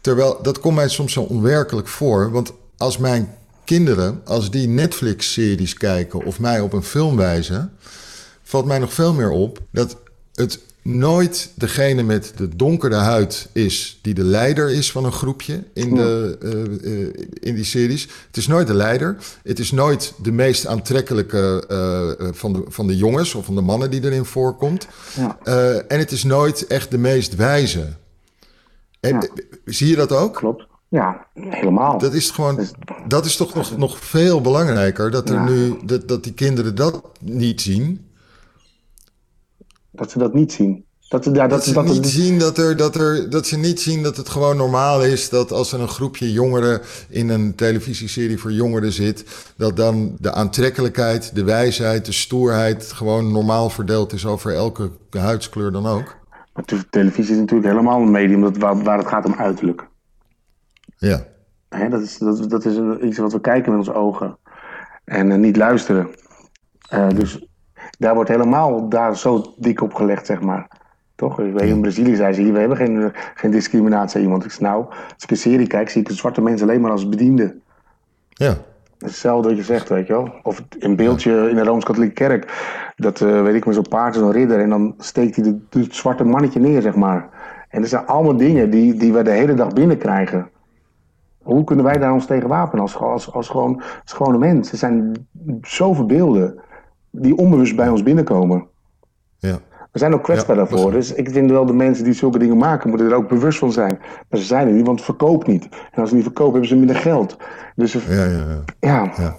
[0.00, 2.30] Terwijl dat komt mij soms zo onwerkelijk voor.
[2.30, 7.72] Want als mijn kinderen, als die Netflix-series kijken of mij op een film wijzen,
[8.42, 9.96] valt mij nog veel meer op dat
[10.34, 15.64] het nooit degene met de donkere huid is die de leider is van een groepje
[15.74, 18.08] in, de, uh, uh, in die series.
[18.26, 19.16] Het is nooit de leider.
[19.42, 23.60] Het is nooit de meest aantrekkelijke uh, van, de, van de jongens of van de
[23.60, 24.86] mannen die erin voorkomt.
[25.16, 25.38] Ja.
[25.88, 27.86] en het is nooit echt de meest wijze.
[29.00, 29.28] En, ja.
[29.64, 30.34] Zie je dat ook?
[30.34, 30.68] Klopt.
[30.90, 31.98] Ja, helemaal.
[31.98, 32.72] Dat is gewoon, dus-
[33.06, 35.44] dat is toch nog, nog veel belangrijker dat er ja.
[35.44, 38.06] nu dat, dat die kinderen dat niet zien.
[39.90, 40.84] Dat ze dat niet zien.
[41.08, 42.06] Dat, ja, dat, dat ze dat niet het...
[42.06, 45.52] zien dat, er, dat, er, dat ze niet zien dat het gewoon normaal is dat
[45.52, 49.24] als er een groepje jongeren in een televisieserie voor jongeren zit,
[49.56, 55.72] dat dan de aantrekkelijkheid, de wijsheid, de stoerheid gewoon normaal verdeeld is over elke huidskleur
[55.72, 56.16] dan ook.
[56.54, 59.88] Maar televisie is natuurlijk helemaal een medium dat, waar, waar het gaat om uiterlijk.
[61.00, 61.24] Ja.
[61.68, 64.36] Hè, dat, is, dat, dat is iets wat we kijken met onze ogen
[65.04, 66.08] en uh, niet luisteren.
[66.94, 67.46] Uh, dus
[67.98, 70.68] daar wordt helemaal daar zo dik op gelegd, zeg maar.
[71.14, 71.40] Toch?
[71.40, 74.44] In Brazilië zei ze hier, we hebben geen, geen discriminatie iemand.
[74.44, 76.90] Ik zei, nou, als ik een serie kijk, zie ik de zwarte mensen alleen maar
[76.90, 77.56] als bediende.
[78.28, 78.56] Ja.
[78.98, 80.34] Hetzelfde wat je zegt, weet je wel.
[80.42, 82.52] Of een beeldje in de Rooms-Katholieke Kerk.
[82.96, 84.60] Dat, uh, weet ik maar, zo'n paard, zo'n ridder.
[84.60, 87.28] En dan steekt hij het zwarte mannetje neer, zeg maar.
[87.68, 90.50] En dat zijn allemaal dingen die, die we de hele dag binnenkrijgen.
[91.42, 94.72] Hoe kunnen wij daar ons tegen wapenen als, als, als, gewoon, als gewone mens?
[94.72, 95.26] Er zijn
[95.62, 96.60] zoveel beelden
[97.10, 98.66] die onbewust bij ons binnenkomen.
[99.38, 99.58] Ja.
[99.92, 100.90] We zijn ook kwetsbaar ja, daarvoor.
[100.90, 103.72] Dus ik vind wel de mensen die zulke dingen maken, moeten er ook bewust van
[103.72, 103.98] zijn.
[104.28, 105.68] Maar ze zijn er niet, want het verkoopt niet.
[105.90, 107.36] En als ze niet verkopen, hebben ze minder geld.
[107.74, 108.64] Dus ja, ja, ja.
[108.80, 109.12] ja.
[109.16, 109.36] ja.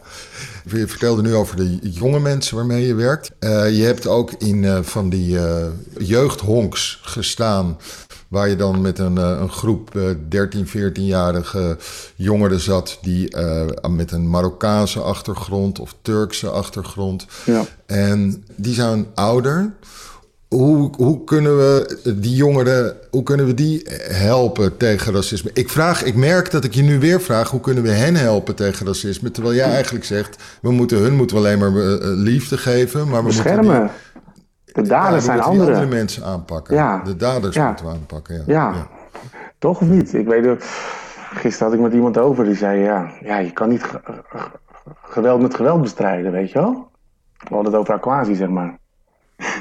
[0.66, 3.32] Je vertelde nu over de jonge mensen waarmee je werkt.
[3.40, 5.66] Uh, je hebt ook in uh, van die uh,
[5.98, 7.78] jeugdhonks gestaan.
[8.32, 11.78] Waar je dan met een, een groep 13, 14-jarige
[12.16, 12.98] jongeren zat.
[13.02, 13.36] Die
[13.90, 17.26] met een Marokkaanse achtergrond of Turkse achtergrond.
[17.46, 17.66] Ja.
[17.86, 19.74] En die zijn ouder.
[20.48, 25.50] Hoe, hoe, kunnen we die jongeren, hoe kunnen we die helpen tegen racisme?
[25.54, 28.56] Ik vraag, ik merk dat ik je nu weer vraag, hoe kunnen we hen helpen
[28.56, 29.32] tegen racisme?
[29.32, 31.72] Terwijl jij eigenlijk zegt, we moeten hun moeten we alleen maar
[32.02, 33.66] liefde geven, maar we Beschermen.
[33.66, 33.92] moeten die,
[34.72, 35.72] de daders zijn andere.
[35.72, 36.76] andere mensen aanpakken.
[36.76, 37.02] Ja.
[37.04, 38.44] De daders moeten we aanpakken.
[38.48, 38.74] Ja.
[38.74, 38.88] Ja.
[39.58, 40.14] toch of niet?
[40.14, 40.64] Ik weet het.
[41.34, 43.86] Gisteren had ik met iemand over die zei, ja, ja je kan niet
[45.02, 46.90] geweld met geweld bestrijden, weet je wel?
[47.38, 48.80] We hadden het over aquatie, zeg maar.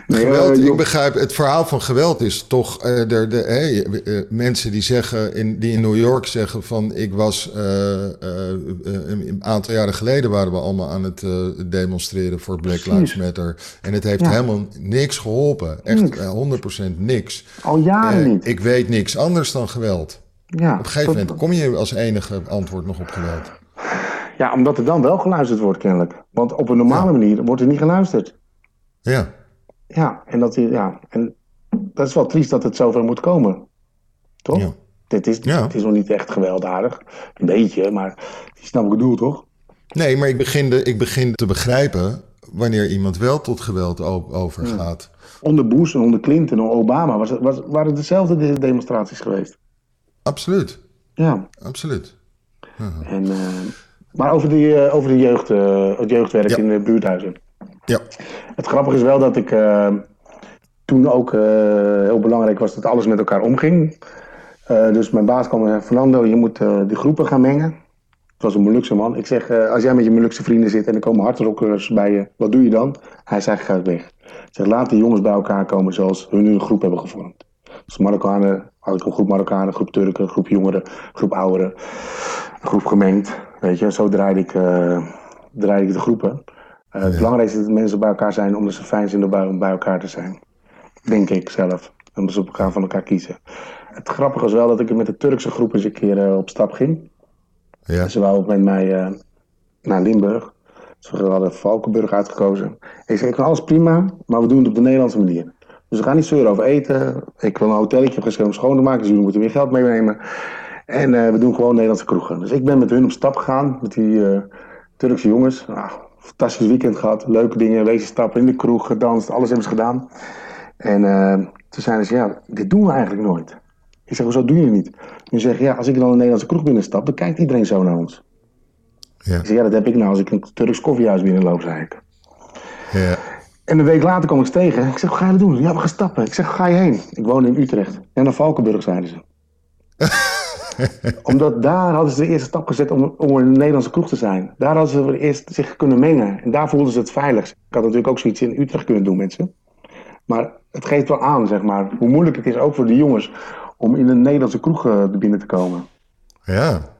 [0.06, 4.70] Geweld, ik begrijp, het verhaal van geweld is toch uh, de, de, hey, uh, mensen
[4.70, 10.30] die zeggen, in, die in New York zeggen van ik was een aantal jaren geleden
[10.30, 11.24] waren we allemaal aan het
[11.70, 13.56] demonstreren voor Black Lives Matter.
[13.80, 14.30] En het heeft ja.
[14.30, 15.84] helemaal niks geholpen.
[15.84, 16.18] Echt niks.
[16.82, 17.46] 100% niks.
[17.62, 18.46] Al jaren niet.
[18.46, 20.20] Ik weet niks anders dan geweld.
[20.46, 23.50] Ja, op een gegeven moment kom je als enige antwoord nog op geweld.
[24.38, 26.14] Ja, omdat er dan wel geluisterd wordt kennelijk.
[26.30, 28.38] Want op een normale manier wordt er niet geluisterd.
[29.00, 29.38] Ja.
[29.94, 31.34] Ja, en dat, ja, en
[31.70, 33.66] dat is wel triest dat het zover moet komen.
[34.36, 34.58] Toch?
[34.58, 34.72] Ja.
[35.06, 35.62] Dit is, ja.
[35.62, 37.00] Het is nog niet echt gewelddadig.
[37.34, 38.18] Een beetje, maar
[38.54, 39.44] je snapt ik bedoel, toch?
[39.88, 42.22] Nee, maar ik begin, de, ik begin te begrijpen
[42.52, 44.00] wanneer iemand wel tot geweld
[44.32, 45.10] overgaat.
[45.12, 45.18] Ja.
[45.40, 49.58] Onder Bush en onder Clinton en Obama was, was, waren dezelfde demonstraties geweest.
[50.22, 50.78] Absoluut.
[51.14, 51.48] Ja.
[51.62, 52.16] Absoluut.
[53.04, 53.36] En, uh,
[54.12, 57.34] maar over, die, uh, over de jeugd, uh, het jeugdwerk in de buurthuizen.
[57.84, 57.98] Ja.
[58.56, 59.88] Het grappige is wel dat ik uh,
[60.84, 61.40] toen ook uh,
[62.02, 64.04] heel belangrijk was dat alles met elkaar omging.
[64.70, 67.74] Uh, dus mijn baas kwam en zei, Fernando, je moet die groepen gaan mengen.
[68.32, 69.16] Het was een Molukse man.
[69.16, 72.28] Ik zeg, als jij met je Molukse vrienden zit en er komen hardrockers bij je,
[72.36, 72.96] wat doe je dan?
[73.24, 74.10] Hij zei, ga weg.
[74.20, 77.44] Ik zeg, laat de jongens bij elkaar komen zoals hun een groep hebben gevormd.
[77.86, 81.72] Dus Marokkanen, had ik een groep Marokkanen, groep Turken, groep jongeren, groep ouderen,
[82.60, 83.36] groep gemengd.
[83.60, 84.52] Weet je, zo draaide ik,
[85.52, 86.44] draaide ik de groepen.
[86.92, 87.18] Uh, het ja.
[87.18, 90.08] belangrijkste is dat mensen bij elkaar zijn omdat ze fijn vinden om bij elkaar te
[90.08, 90.38] zijn.
[91.02, 91.92] Denk ik zelf.
[92.14, 93.36] Omdat ze op elkaar van elkaar kiezen.
[93.86, 96.48] Het grappige is wel dat ik met de Turkse groep eens een keer uh, op
[96.48, 97.10] stap ging.
[97.84, 98.08] Ja.
[98.08, 99.10] Ze wouden met mij uh,
[99.82, 100.52] naar Limburg.
[100.98, 102.66] Dus we hadden Valkenburg uitgekozen.
[102.66, 105.52] En ik zei, ik vind alles prima, maar we doen het op de Nederlandse manier.
[105.88, 107.24] Dus we gaan niet zeuren over eten.
[107.38, 110.18] Ik wil een hotelletje geschreven om schoon te maken, dus jullie moeten weer geld meenemen.
[110.86, 112.40] En we doen gewoon Nederlandse kroegen.
[112.40, 114.42] Dus ik ben met hun op stap gegaan, met die
[114.96, 115.66] Turkse jongens.
[115.66, 117.24] Nou, fantastisch weekend gehad.
[117.26, 120.08] Leuke dingen, wezen stappen in de kroeg, gedanst, alles hebben ze gedaan.
[120.76, 121.34] En uh,
[121.68, 123.56] toen zeiden ze, ja, dit doen we eigenlijk nooit.
[124.04, 124.90] Ik zeg, hoezo doe je het niet?
[125.24, 127.96] Ze zeggen, ja, als ik dan een Nederlandse kroeg binnenstap, dan kijkt iedereen zo naar
[127.96, 128.22] ons.
[129.18, 129.38] Ja.
[129.38, 132.02] Ik zeg, ja, dat heb ik nou als ik een Turks koffiehuis binnenloop, zei ik.
[132.92, 133.16] Ja.
[133.64, 134.88] En een week later kom ik tegen.
[134.88, 135.60] Ik zeg, wat ga je doen?
[135.62, 136.24] Ja, we gaan stappen.
[136.24, 137.00] Ik zeg, ga je heen?
[137.10, 138.00] Ik woon in Utrecht.
[138.12, 139.22] En naar Valkenburg, zeiden ze.
[141.22, 144.54] Omdat daar hadden ze de eerste stap gezet om, om een Nederlandse kroeg te zijn.
[144.58, 146.40] Daar hadden ze eerst zich kunnen mengen.
[146.42, 147.52] En daar voelden ze het veiligst.
[147.52, 149.54] Ik had natuurlijk ook zoiets in Utrecht kunnen doen, mensen.
[150.24, 153.30] Maar het geeft wel aan, zeg maar, hoe moeilijk het is ook voor de jongens
[153.76, 155.86] om in een Nederlandse kroeg uh, binnen te komen.
[156.44, 156.94] Ja,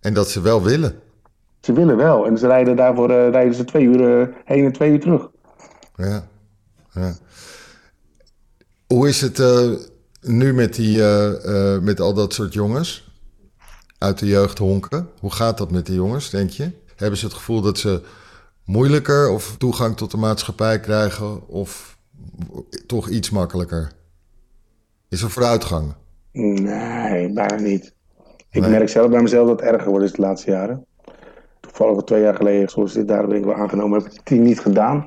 [0.00, 0.94] en dat ze wel willen.
[1.60, 2.26] Ze willen wel.
[2.26, 5.28] En ze rijden daarvoor uh, rijden ze twee uur uh, heen en twee uur terug.
[5.96, 6.28] Ja.
[6.92, 7.14] ja.
[8.86, 9.42] Hoe is het
[10.20, 11.02] nu met, die,
[11.80, 13.01] met al dat soort jongens
[14.02, 15.08] uit de jeugd honken?
[15.20, 16.70] Hoe gaat dat met die jongens, denk je?
[16.96, 18.02] Hebben ze het gevoel dat ze
[18.64, 21.98] moeilijker of toegang tot de maatschappij krijgen of
[22.86, 23.92] toch iets makkelijker?
[25.08, 25.94] Is er vooruitgang?
[26.32, 27.94] Nee, bijna niet.
[28.50, 28.70] Ik nee.
[28.70, 30.86] merk zelf bij mezelf dat het erger wordt is de laatste jaren.
[31.60, 34.60] Toevallig twee jaar geleden, zoals dit daar ben ik wel aangenomen, heb ik het niet
[34.60, 35.06] gedaan.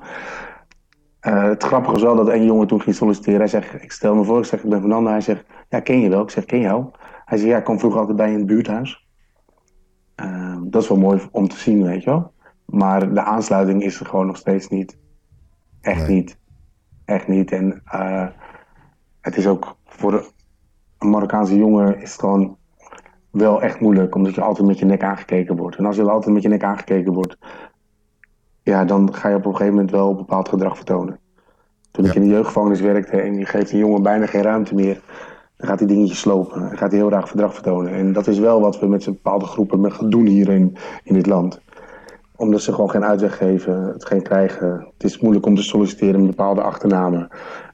[1.22, 3.39] Uh, het grappige was wel dat een jongen toen ging solliciteren.
[3.39, 5.10] Hij zegt, ik stel me voor, ik zeg, ik ben Fernando.
[5.10, 6.22] Hij zegt, ja, ken je wel?
[6.22, 6.86] Ik zeg, ken jou?
[7.26, 9.07] Hij zegt, ja, ik kwam vroeger altijd bij in het buurthuis.
[10.21, 12.32] Uh, dat is wel mooi om te zien, weet je wel.
[12.65, 14.97] Maar de aansluiting is er gewoon nog steeds niet.
[15.82, 16.15] Echt nee.
[16.15, 16.38] niet.
[17.05, 17.51] Echt niet.
[17.51, 18.28] En uh,
[19.21, 20.32] het is ook voor
[20.97, 22.57] een Marokkaanse jongen is het gewoon
[23.32, 25.78] wel echt moeilijk, omdat je altijd met je nek aangekeken wordt.
[25.78, 27.38] En als je altijd met je nek aangekeken wordt,
[28.61, 31.19] ja, dan ga je op een gegeven moment wel een bepaald gedrag vertonen.
[31.91, 32.09] Toen ja.
[32.09, 35.01] ik in de jeugdgevangenis werkte en je geeft een jongen bijna geen ruimte meer,
[35.58, 36.60] dan gaat hij dingetjes slopen.
[36.60, 37.93] Dan gaat hij heel graag gedrag vertonen.
[37.93, 41.14] En dat is wel wat we met z'n bepaalde groepen gaan doen hier in, in
[41.14, 41.60] dit land.
[42.36, 44.88] Omdat ze gewoon geen uitweg geven, het geen krijgen.
[44.93, 47.28] Het is moeilijk om te solliciteren met bepaalde achternamen.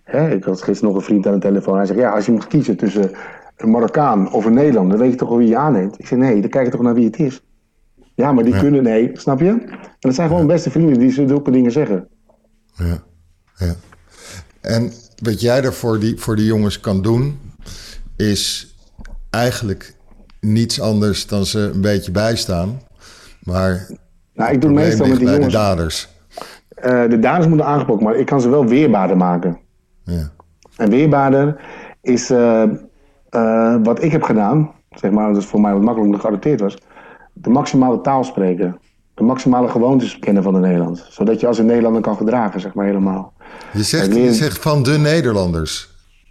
[0.03, 1.77] Hè, ik had gisteren nog een vriend aan de telefoon.
[1.77, 3.11] Hij zegt, ja, als je moet kiezen tussen
[3.57, 5.99] een Marokkaan of een Nederlander, dan weet je toch wel wie je aanneemt.
[5.99, 7.43] Ik zeg, nee, dan kijk je toch naar wie het is.
[8.15, 8.59] Ja, maar die ja.
[8.59, 9.49] kunnen, nee, snap je?
[9.49, 12.07] En dat zijn gewoon beste vrienden die zulke dingen zeggen.
[12.73, 13.03] Ja,
[13.57, 13.75] ja.
[14.61, 14.91] En
[15.23, 17.39] wat jij er voor die, voor die jongens kan doen,
[18.21, 18.75] is
[19.29, 19.95] eigenlijk
[20.39, 22.81] niets anders dan ze een beetje bijstaan.
[23.43, 23.87] Maar
[24.33, 26.09] nou, ik doe meestal met die bij jongens, de daders.
[26.83, 29.59] Uh, de daders moeten aangepakt, maar ik kan ze wel weerbaarder maken.
[30.03, 30.31] Ja.
[30.75, 31.61] En weerbaarder
[32.01, 32.63] is uh,
[33.31, 36.77] uh, wat ik heb gedaan, zeg maar, dat is voor mij wat makkelijker geadopteerd was,
[37.33, 38.79] de maximale taal spreken.
[39.13, 41.05] De maximale gewoontes kennen van de Nederland.
[41.09, 43.33] Zodat je als een Nederlander kan gedragen, zeg maar helemaal.
[43.73, 45.89] Je zegt, je zegt van de Nederlanders.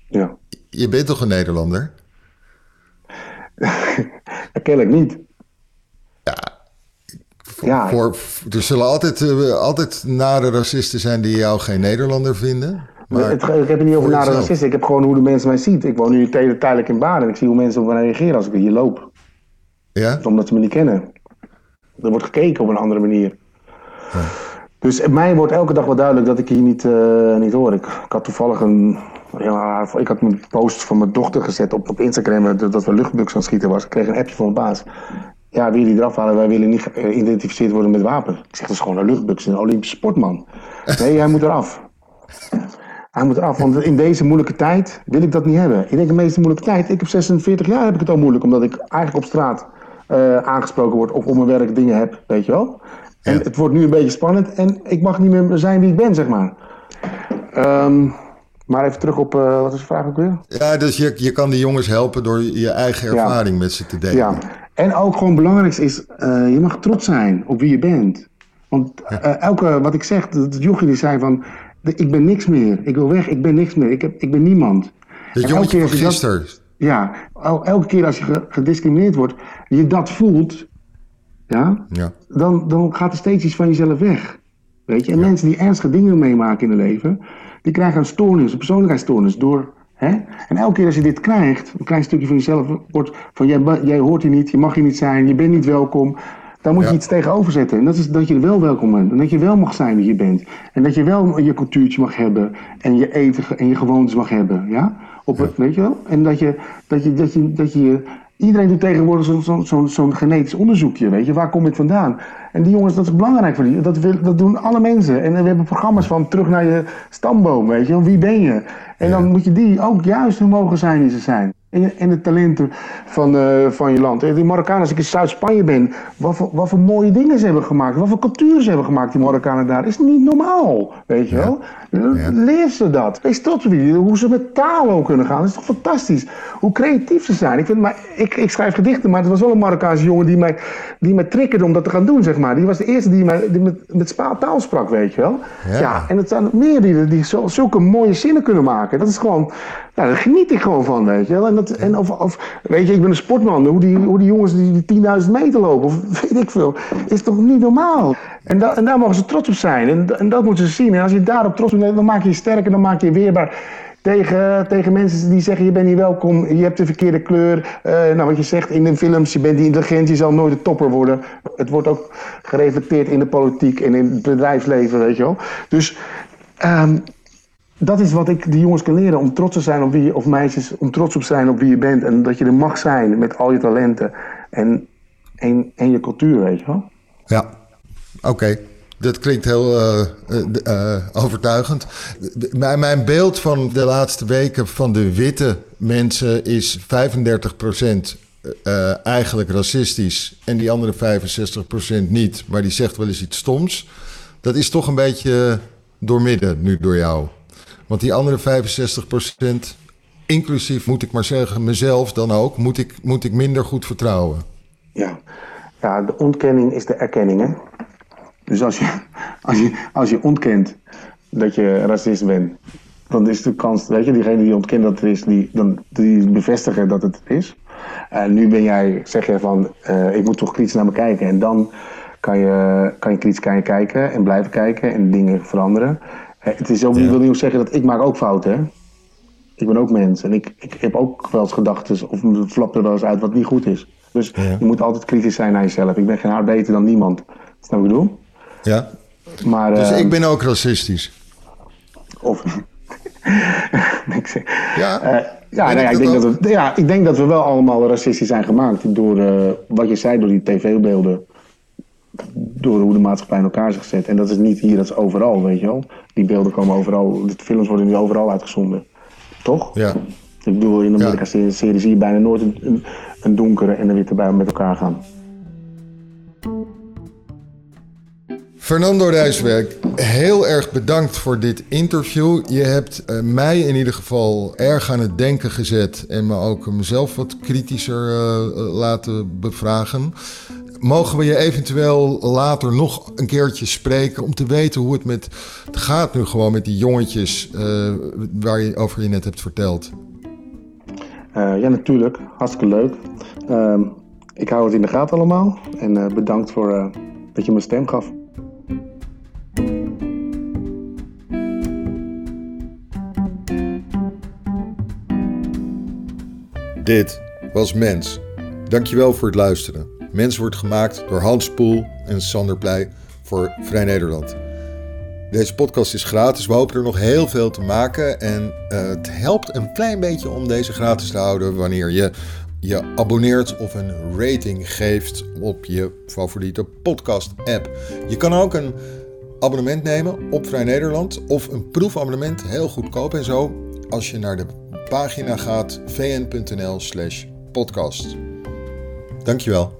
[0.08, 0.36] Ja.
[0.70, 1.90] Je bent toch een Nederlander?
[4.52, 5.18] dat ken ik niet.
[6.22, 6.36] Ja,
[7.42, 7.88] voor, ja.
[7.88, 8.16] Voor,
[8.50, 12.88] er zullen altijd, uh, altijd nare racisten zijn die jou geen Nederlander vinden.
[13.08, 14.66] Maar het, ik heb het niet over nare racisten.
[14.66, 15.82] Ik heb gewoon hoe de mensen mij zien.
[15.82, 17.28] Ik woon nu tijdelijk in Baden.
[17.28, 19.10] Ik zie hoe mensen op me reageren als ik hier loop.
[19.92, 20.20] Ja?
[20.22, 21.12] Omdat ze me niet kennen.
[22.02, 23.36] Er wordt gekeken op een andere manier.
[24.12, 24.20] Ja.
[24.78, 27.72] Dus mij wordt elke dag wel duidelijk dat ik hier niet, uh, niet hoor.
[27.72, 28.98] Ik, ik, had toevallig een...
[29.38, 33.32] Ja, ik had een post van mijn dochter gezet op, op Instagram dat we luchtbugs
[33.32, 33.84] aan het schieten was.
[33.84, 34.84] Ik kreeg een appje van mijn baas.
[35.48, 36.36] Ja, willen die eraf halen?
[36.36, 38.34] Wij willen niet geïdentificeerd worden met wapen.
[38.34, 40.46] Ik zeg, dat is gewoon een luchtbugs, een Olympische sportman.
[40.98, 41.88] Nee, hij moet eraf.
[43.10, 45.84] Hij moet eraf, want in deze moeilijke tijd wil ik dat niet hebben.
[45.88, 46.90] Ik denk de meeste moeilijke tijd.
[46.90, 49.66] Ik heb 46 jaar heb ik het al moeilijk, omdat ik eigenlijk op straat
[50.08, 52.80] uh, aangesproken word of op mijn werk dingen heb, weet je wel.
[53.22, 53.38] En ja.
[53.38, 56.14] het wordt nu een beetje spannend en ik mag niet meer zijn wie ik ben,
[56.14, 56.52] zeg maar.
[57.56, 58.14] Um,
[58.70, 60.38] maar even terug op, uh, wat is de vraag ook weer?
[60.48, 63.62] Ja, dus je, je kan die jongens helpen door je eigen ervaring ja.
[63.62, 64.16] met ze te delen.
[64.16, 64.38] Ja,
[64.74, 68.28] en ook gewoon het belangrijkste is, uh, je mag trots zijn op wie je bent.
[68.68, 69.18] Want ja.
[69.18, 71.44] elke, wat ik zeg, dat jochie die zei van,
[71.82, 72.78] ik ben niks meer.
[72.82, 73.90] Ik wil weg, ik ben niks meer.
[73.90, 74.92] Ik, heb, ik ben niemand.
[75.32, 76.46] Het jongetje van gisteren.
[76.76, 77.12] Ja,
[77.64, 79.34] elke keer als je gediscrimineerd wordt,
[79.68, 80.66] je dat voelt,
[81.46, 82.12] ja, ja.
[82.28, 84.38] Dan, dan gaat er steeds iets van jezelf weg.
[84.84, 85.12] Weet je?
[85.12, 85.26] En ja.
[85.26, 87.20] mensen die ernstige dingen meemaken in hun leven,
[87.62, 89.72] die krijgen een stoornis, een persoonlijkheidsstoornis door.
[89.94, 90.16] Hè?
[90.48, 93.60] En elke keer als je dit krijgt, een klein stukje van jezelf wordt van jij,
[93.84, 96.16] jij hoort hier niet, je mag hier niet zijn, je bent niet welkom.
[96.60, 96.88] Daar moet ja.
[96.88, 97.78] je iets tegenover zetten.
[97.78, 99.10] En dat is dat je er wel welkom bent.
[99.10, 100.44] En dat je wel mag zijn wie je bent.
[100.72, 102.52] En dat je wel je cultuurtje mag hebben.
[102.78, 104.66] En je eten en je gewoontes mag hebben.
[104.68, 104.96] Ja?
[105.24, 105.48] Op, ja.
[105.56, 106.02] Weet je wel?
[106.08, 106.54] En dat je,
[106.86, 108.02] dat je, dat je, dat je
[108.40, 112.20] Iedereen doet tegenwoordig zo'n zo, zo, zo genetisch onderzoekje, weet je, waar kom ik vandaan?
[112.52, 115.22] En die jongens, dat is belangrijk voor die, dat, dat doen alle mensen.
[115.22, 118.62] En we hebben programma's van terug naar je stamboom, weet je, wie ben je?
[118.96, 121.52] En dan moet je die ook juist mogen zijn wie ze zijn.
[121.70, 122.72] En, en de talenten
[123.06, 124.20] van, uh, van je land.
[124.20, 127.64] Die Marokkanen, als ik in Zuid-Spanje ben, wat voor, wat voor mooie dingen ze hebben
[127.64, 127.96] gemaakt.
[127.96, 129.86] Wat voor cultuur ze hebben gemaakt, die Marokkanen daar.
[129.86, 131.58] is niet normaal, weet je wel.
[131.90, 132.30] Ja.
[132.32, 133.20] Leer ze dat.
[133.22, 133.92] Wees trots op je.
[133.92, 135.38] Hoe ze met taal ook kunnen gaan.
[135.38, 136.26] Dat is toch fantastisch.
[136.58, 137.58] Hoe creatief ze zijn.
[137.58, 140.36] Ik, vind, maar, ik, ik schrijf gedichten, maar het was wel een Marokkaanse jongen die
[140.36, 140.56] mij,
[140.98, 142.54] die mij triggerde om dat te gaan doen, zeg maar.
[142.54, 145.38] Die was de eerste die, mij, die met, met taal sprak, weet je wel.
[145.68, 145.78] Ja.
[145.78, 148.98] ja en het zijn meer die, die zulke mooie zinnen kunnen maken.
[148.98, 149.50] Dat is gewoon,
[149.94, 151.46] ja, daar geniet ik gewoon van, weet je wel.
[151.46, 153.66] En, en of, weet je, ik ben een sportman.
[153.66, 156.74] Hoe die, hoe die jongens die, die 10.000 meter lopen, of weet ik veel,
[157.08, 158.14] is toch niet normaal.
[158.42, 159.88] En, en daar mogen ze trots op zijn.
[159.88, 160.94] En, en dat moeten ze zien.
[160.94, 163.54] En als je daarop trots bent, dan maak je je sterker, dan maak je weerbaar
[164.02, 167.80] tegen, tegen mensen die zeggen je bent niet welkom, je hebt de verkeerde kleur.
[167.86, 170.62] Uh, nou, wat je zegt in de films, je bent intelligent, je zal nooit een
[170.62, 171.20] topper worden.
[171.56, 172.10] Het wordt ook
[172.42, 175.36] gereflecteerd in de politiek en in het bedrijfsleven, weet je wel.
[175.68, 175.96] Dus
[176.64, 177.02] um,
[177.80, 179.18] dat is wat ik de jongens kan leren.
[179.18, 181.68] Om trots te zijn op wie je, of meisjes, om trots op zijn op wie
[181.68, 182.02] je bent.
[182.02, 184.12] En dat je er mag zijn met al je talenten
[184.50, 184.86] en,
[185.34, 186.90] en, je cultuur, weet je wel.
[187.26, 187.50] Ja,
[188.20, 188.58] oké.
[188.98, 190.06] Dat klinkt heel uh,
[190.64, 191.86] uh, overtuigend.
[192.50, 196.82] Mijn, mijn beeld van de laatste weken van de witte mensen is 35%
[198.64, 201.18] uh, eigenlijk racistisch en die andere
[202.06, 202.44] 65% niet.
[202.46, 203.88] Maar die zegt wel eens iets stoms.
[204.40, 205.58] Dat is toch een beetje
[205.98, 207.28] doormidden nu door jou.
[207.90, 209.76] Want die andere 65%,
[210.26, 214.38] inclusief moet ik maar zeggen, mezelf dan ook, moet ik, moet ik minder goed vertrouwen.
[214.92, 215.18] Ja.
[215.80, 217.40] ja, de ontkenning is de erkenning.
[217.40, 217.46] Hè?
[218.44, 219.00] Dus als je,
[219.42, 220.76] als, je, als je ontkent
[221.28, 222.52] dat je racist bent,
[223.08, 226.28] dan is de kans, weet je, diegene die ontkent dat het is, die, dan, die
[226.28, 227.56] bevestigen dat het is.
[228.10, 231.26] En nu ben jij, zeg je van, uh, ik moet toch kritisch naar me kijken.
[231.26, 231.70] En dan
[232.20, 236.00] kan je, kan je kritisch kijken en blijven kijken en dingen veranderen.
[236.40, 237.08] Het is ook, ja.
[237.08, 238.58] wil niet zeggen dat ik maak ook fouten, hè?
[239.54, 242.76] Ik ben ook mens en ik, ik heb ook wel eens gedachten of het flapt
[242.76, 243.86] er wel eens uit wat niet goed is.
[244.12, 245.96] Dus je moet altijd kritisch zijn naar jezelf.
[245.96, 247.22] Ik ben geen haar beter dan niemand.
[247.60, 248.18] Snap wat ik bedoel?
[248.62, 248.90] Ja.
[249.44, 251.12] Maar, dus uh, ik ben ook racistisch.
[252.20, 252.42] Of.
[254.76, 255.02] ja.
[255.02, 257.88] Uh, ja, nou ja, ik denk dat we, ja, ik denk dat we wel allemaal
[257.88, 261.24] racistisch zijn gemaakt door uh, wat je zei, door die tv-beelden
[262.34, 264.08] door hoe de maatschappij in elkaar is gezet.
[264.08, 265.84] En dat is niet hier, dat is overal, weet je wel.
[266.14, 268.86] Die beelden komen overal, de films worden nu overal uitgezonden.
[269.42, 269.70] Toch?
[269.74, 269.94] Ja.
[270.44, 272.84] Ik bedoel, in de Amerika-serie zie je bijna nooit een,
[273.22, 275.02] een, donkere en een witte bij met elkaar gaan.
[278.56, 282.42] Fernando Rijswerk, heel erg bedankt voor dit interview.
[282.48, 286.66] Je hebt uh, mij in ieder geval erg aan het denken gezet en me ook
[286.66, 290.14] mezelf wat kritischer uh, laten bevragen.
[290.80, 295.28] Mogen we je eventueel later nog een keertje spreken om te weten hoe het met
[295.66, 297.94] het gaat nu gewoon met die jongetjes uh,
[298.40, 299.90] waar je over je net hebt verteld?
[301.36, 302.18] Uh, ja, natuurlijk.
[302.36, 302.94] Hartstikke leuk.
[303.50, 303.80] Uh,
[304.34, 306.90] ik hou het in de gaten allemaal en uh, bedankt voor
[307.32, 308.12] dat je me stem gaf.
[316.84, 317.20] Dit
[317.52, 318.20] was Mens.
[318.68, 319.89] Dankjewel voor het luisteren.
[320.10, 322.88] Mens wordt gemaakt door Hans Poel en Sander Pleij
[323.22, 324.36] voor Vrij Nederland.
[325.30, 326.46] Deze podcast is gratis.
[326.46, 328.20] We hopen er nog heel veel te maken.
[328.20, 332.10] En uh, het helpt een klein beetje om deze gratis te houden wanneer je
[332.60, 337.70] je abonneert of een rating geeft op je favoriete podcast-app.
[338.08, 338.74] Je kan ook een
[339.40, 343.52] abonnement nemen op Vrij Nederland of een proefabonnement, heel goedkoop en zo,
[343.88, 344.46] als je naar de
[344.88, 348.16] pagina gaat vn.nl/slash podcast.
[349.24, 349.79] Dankjewel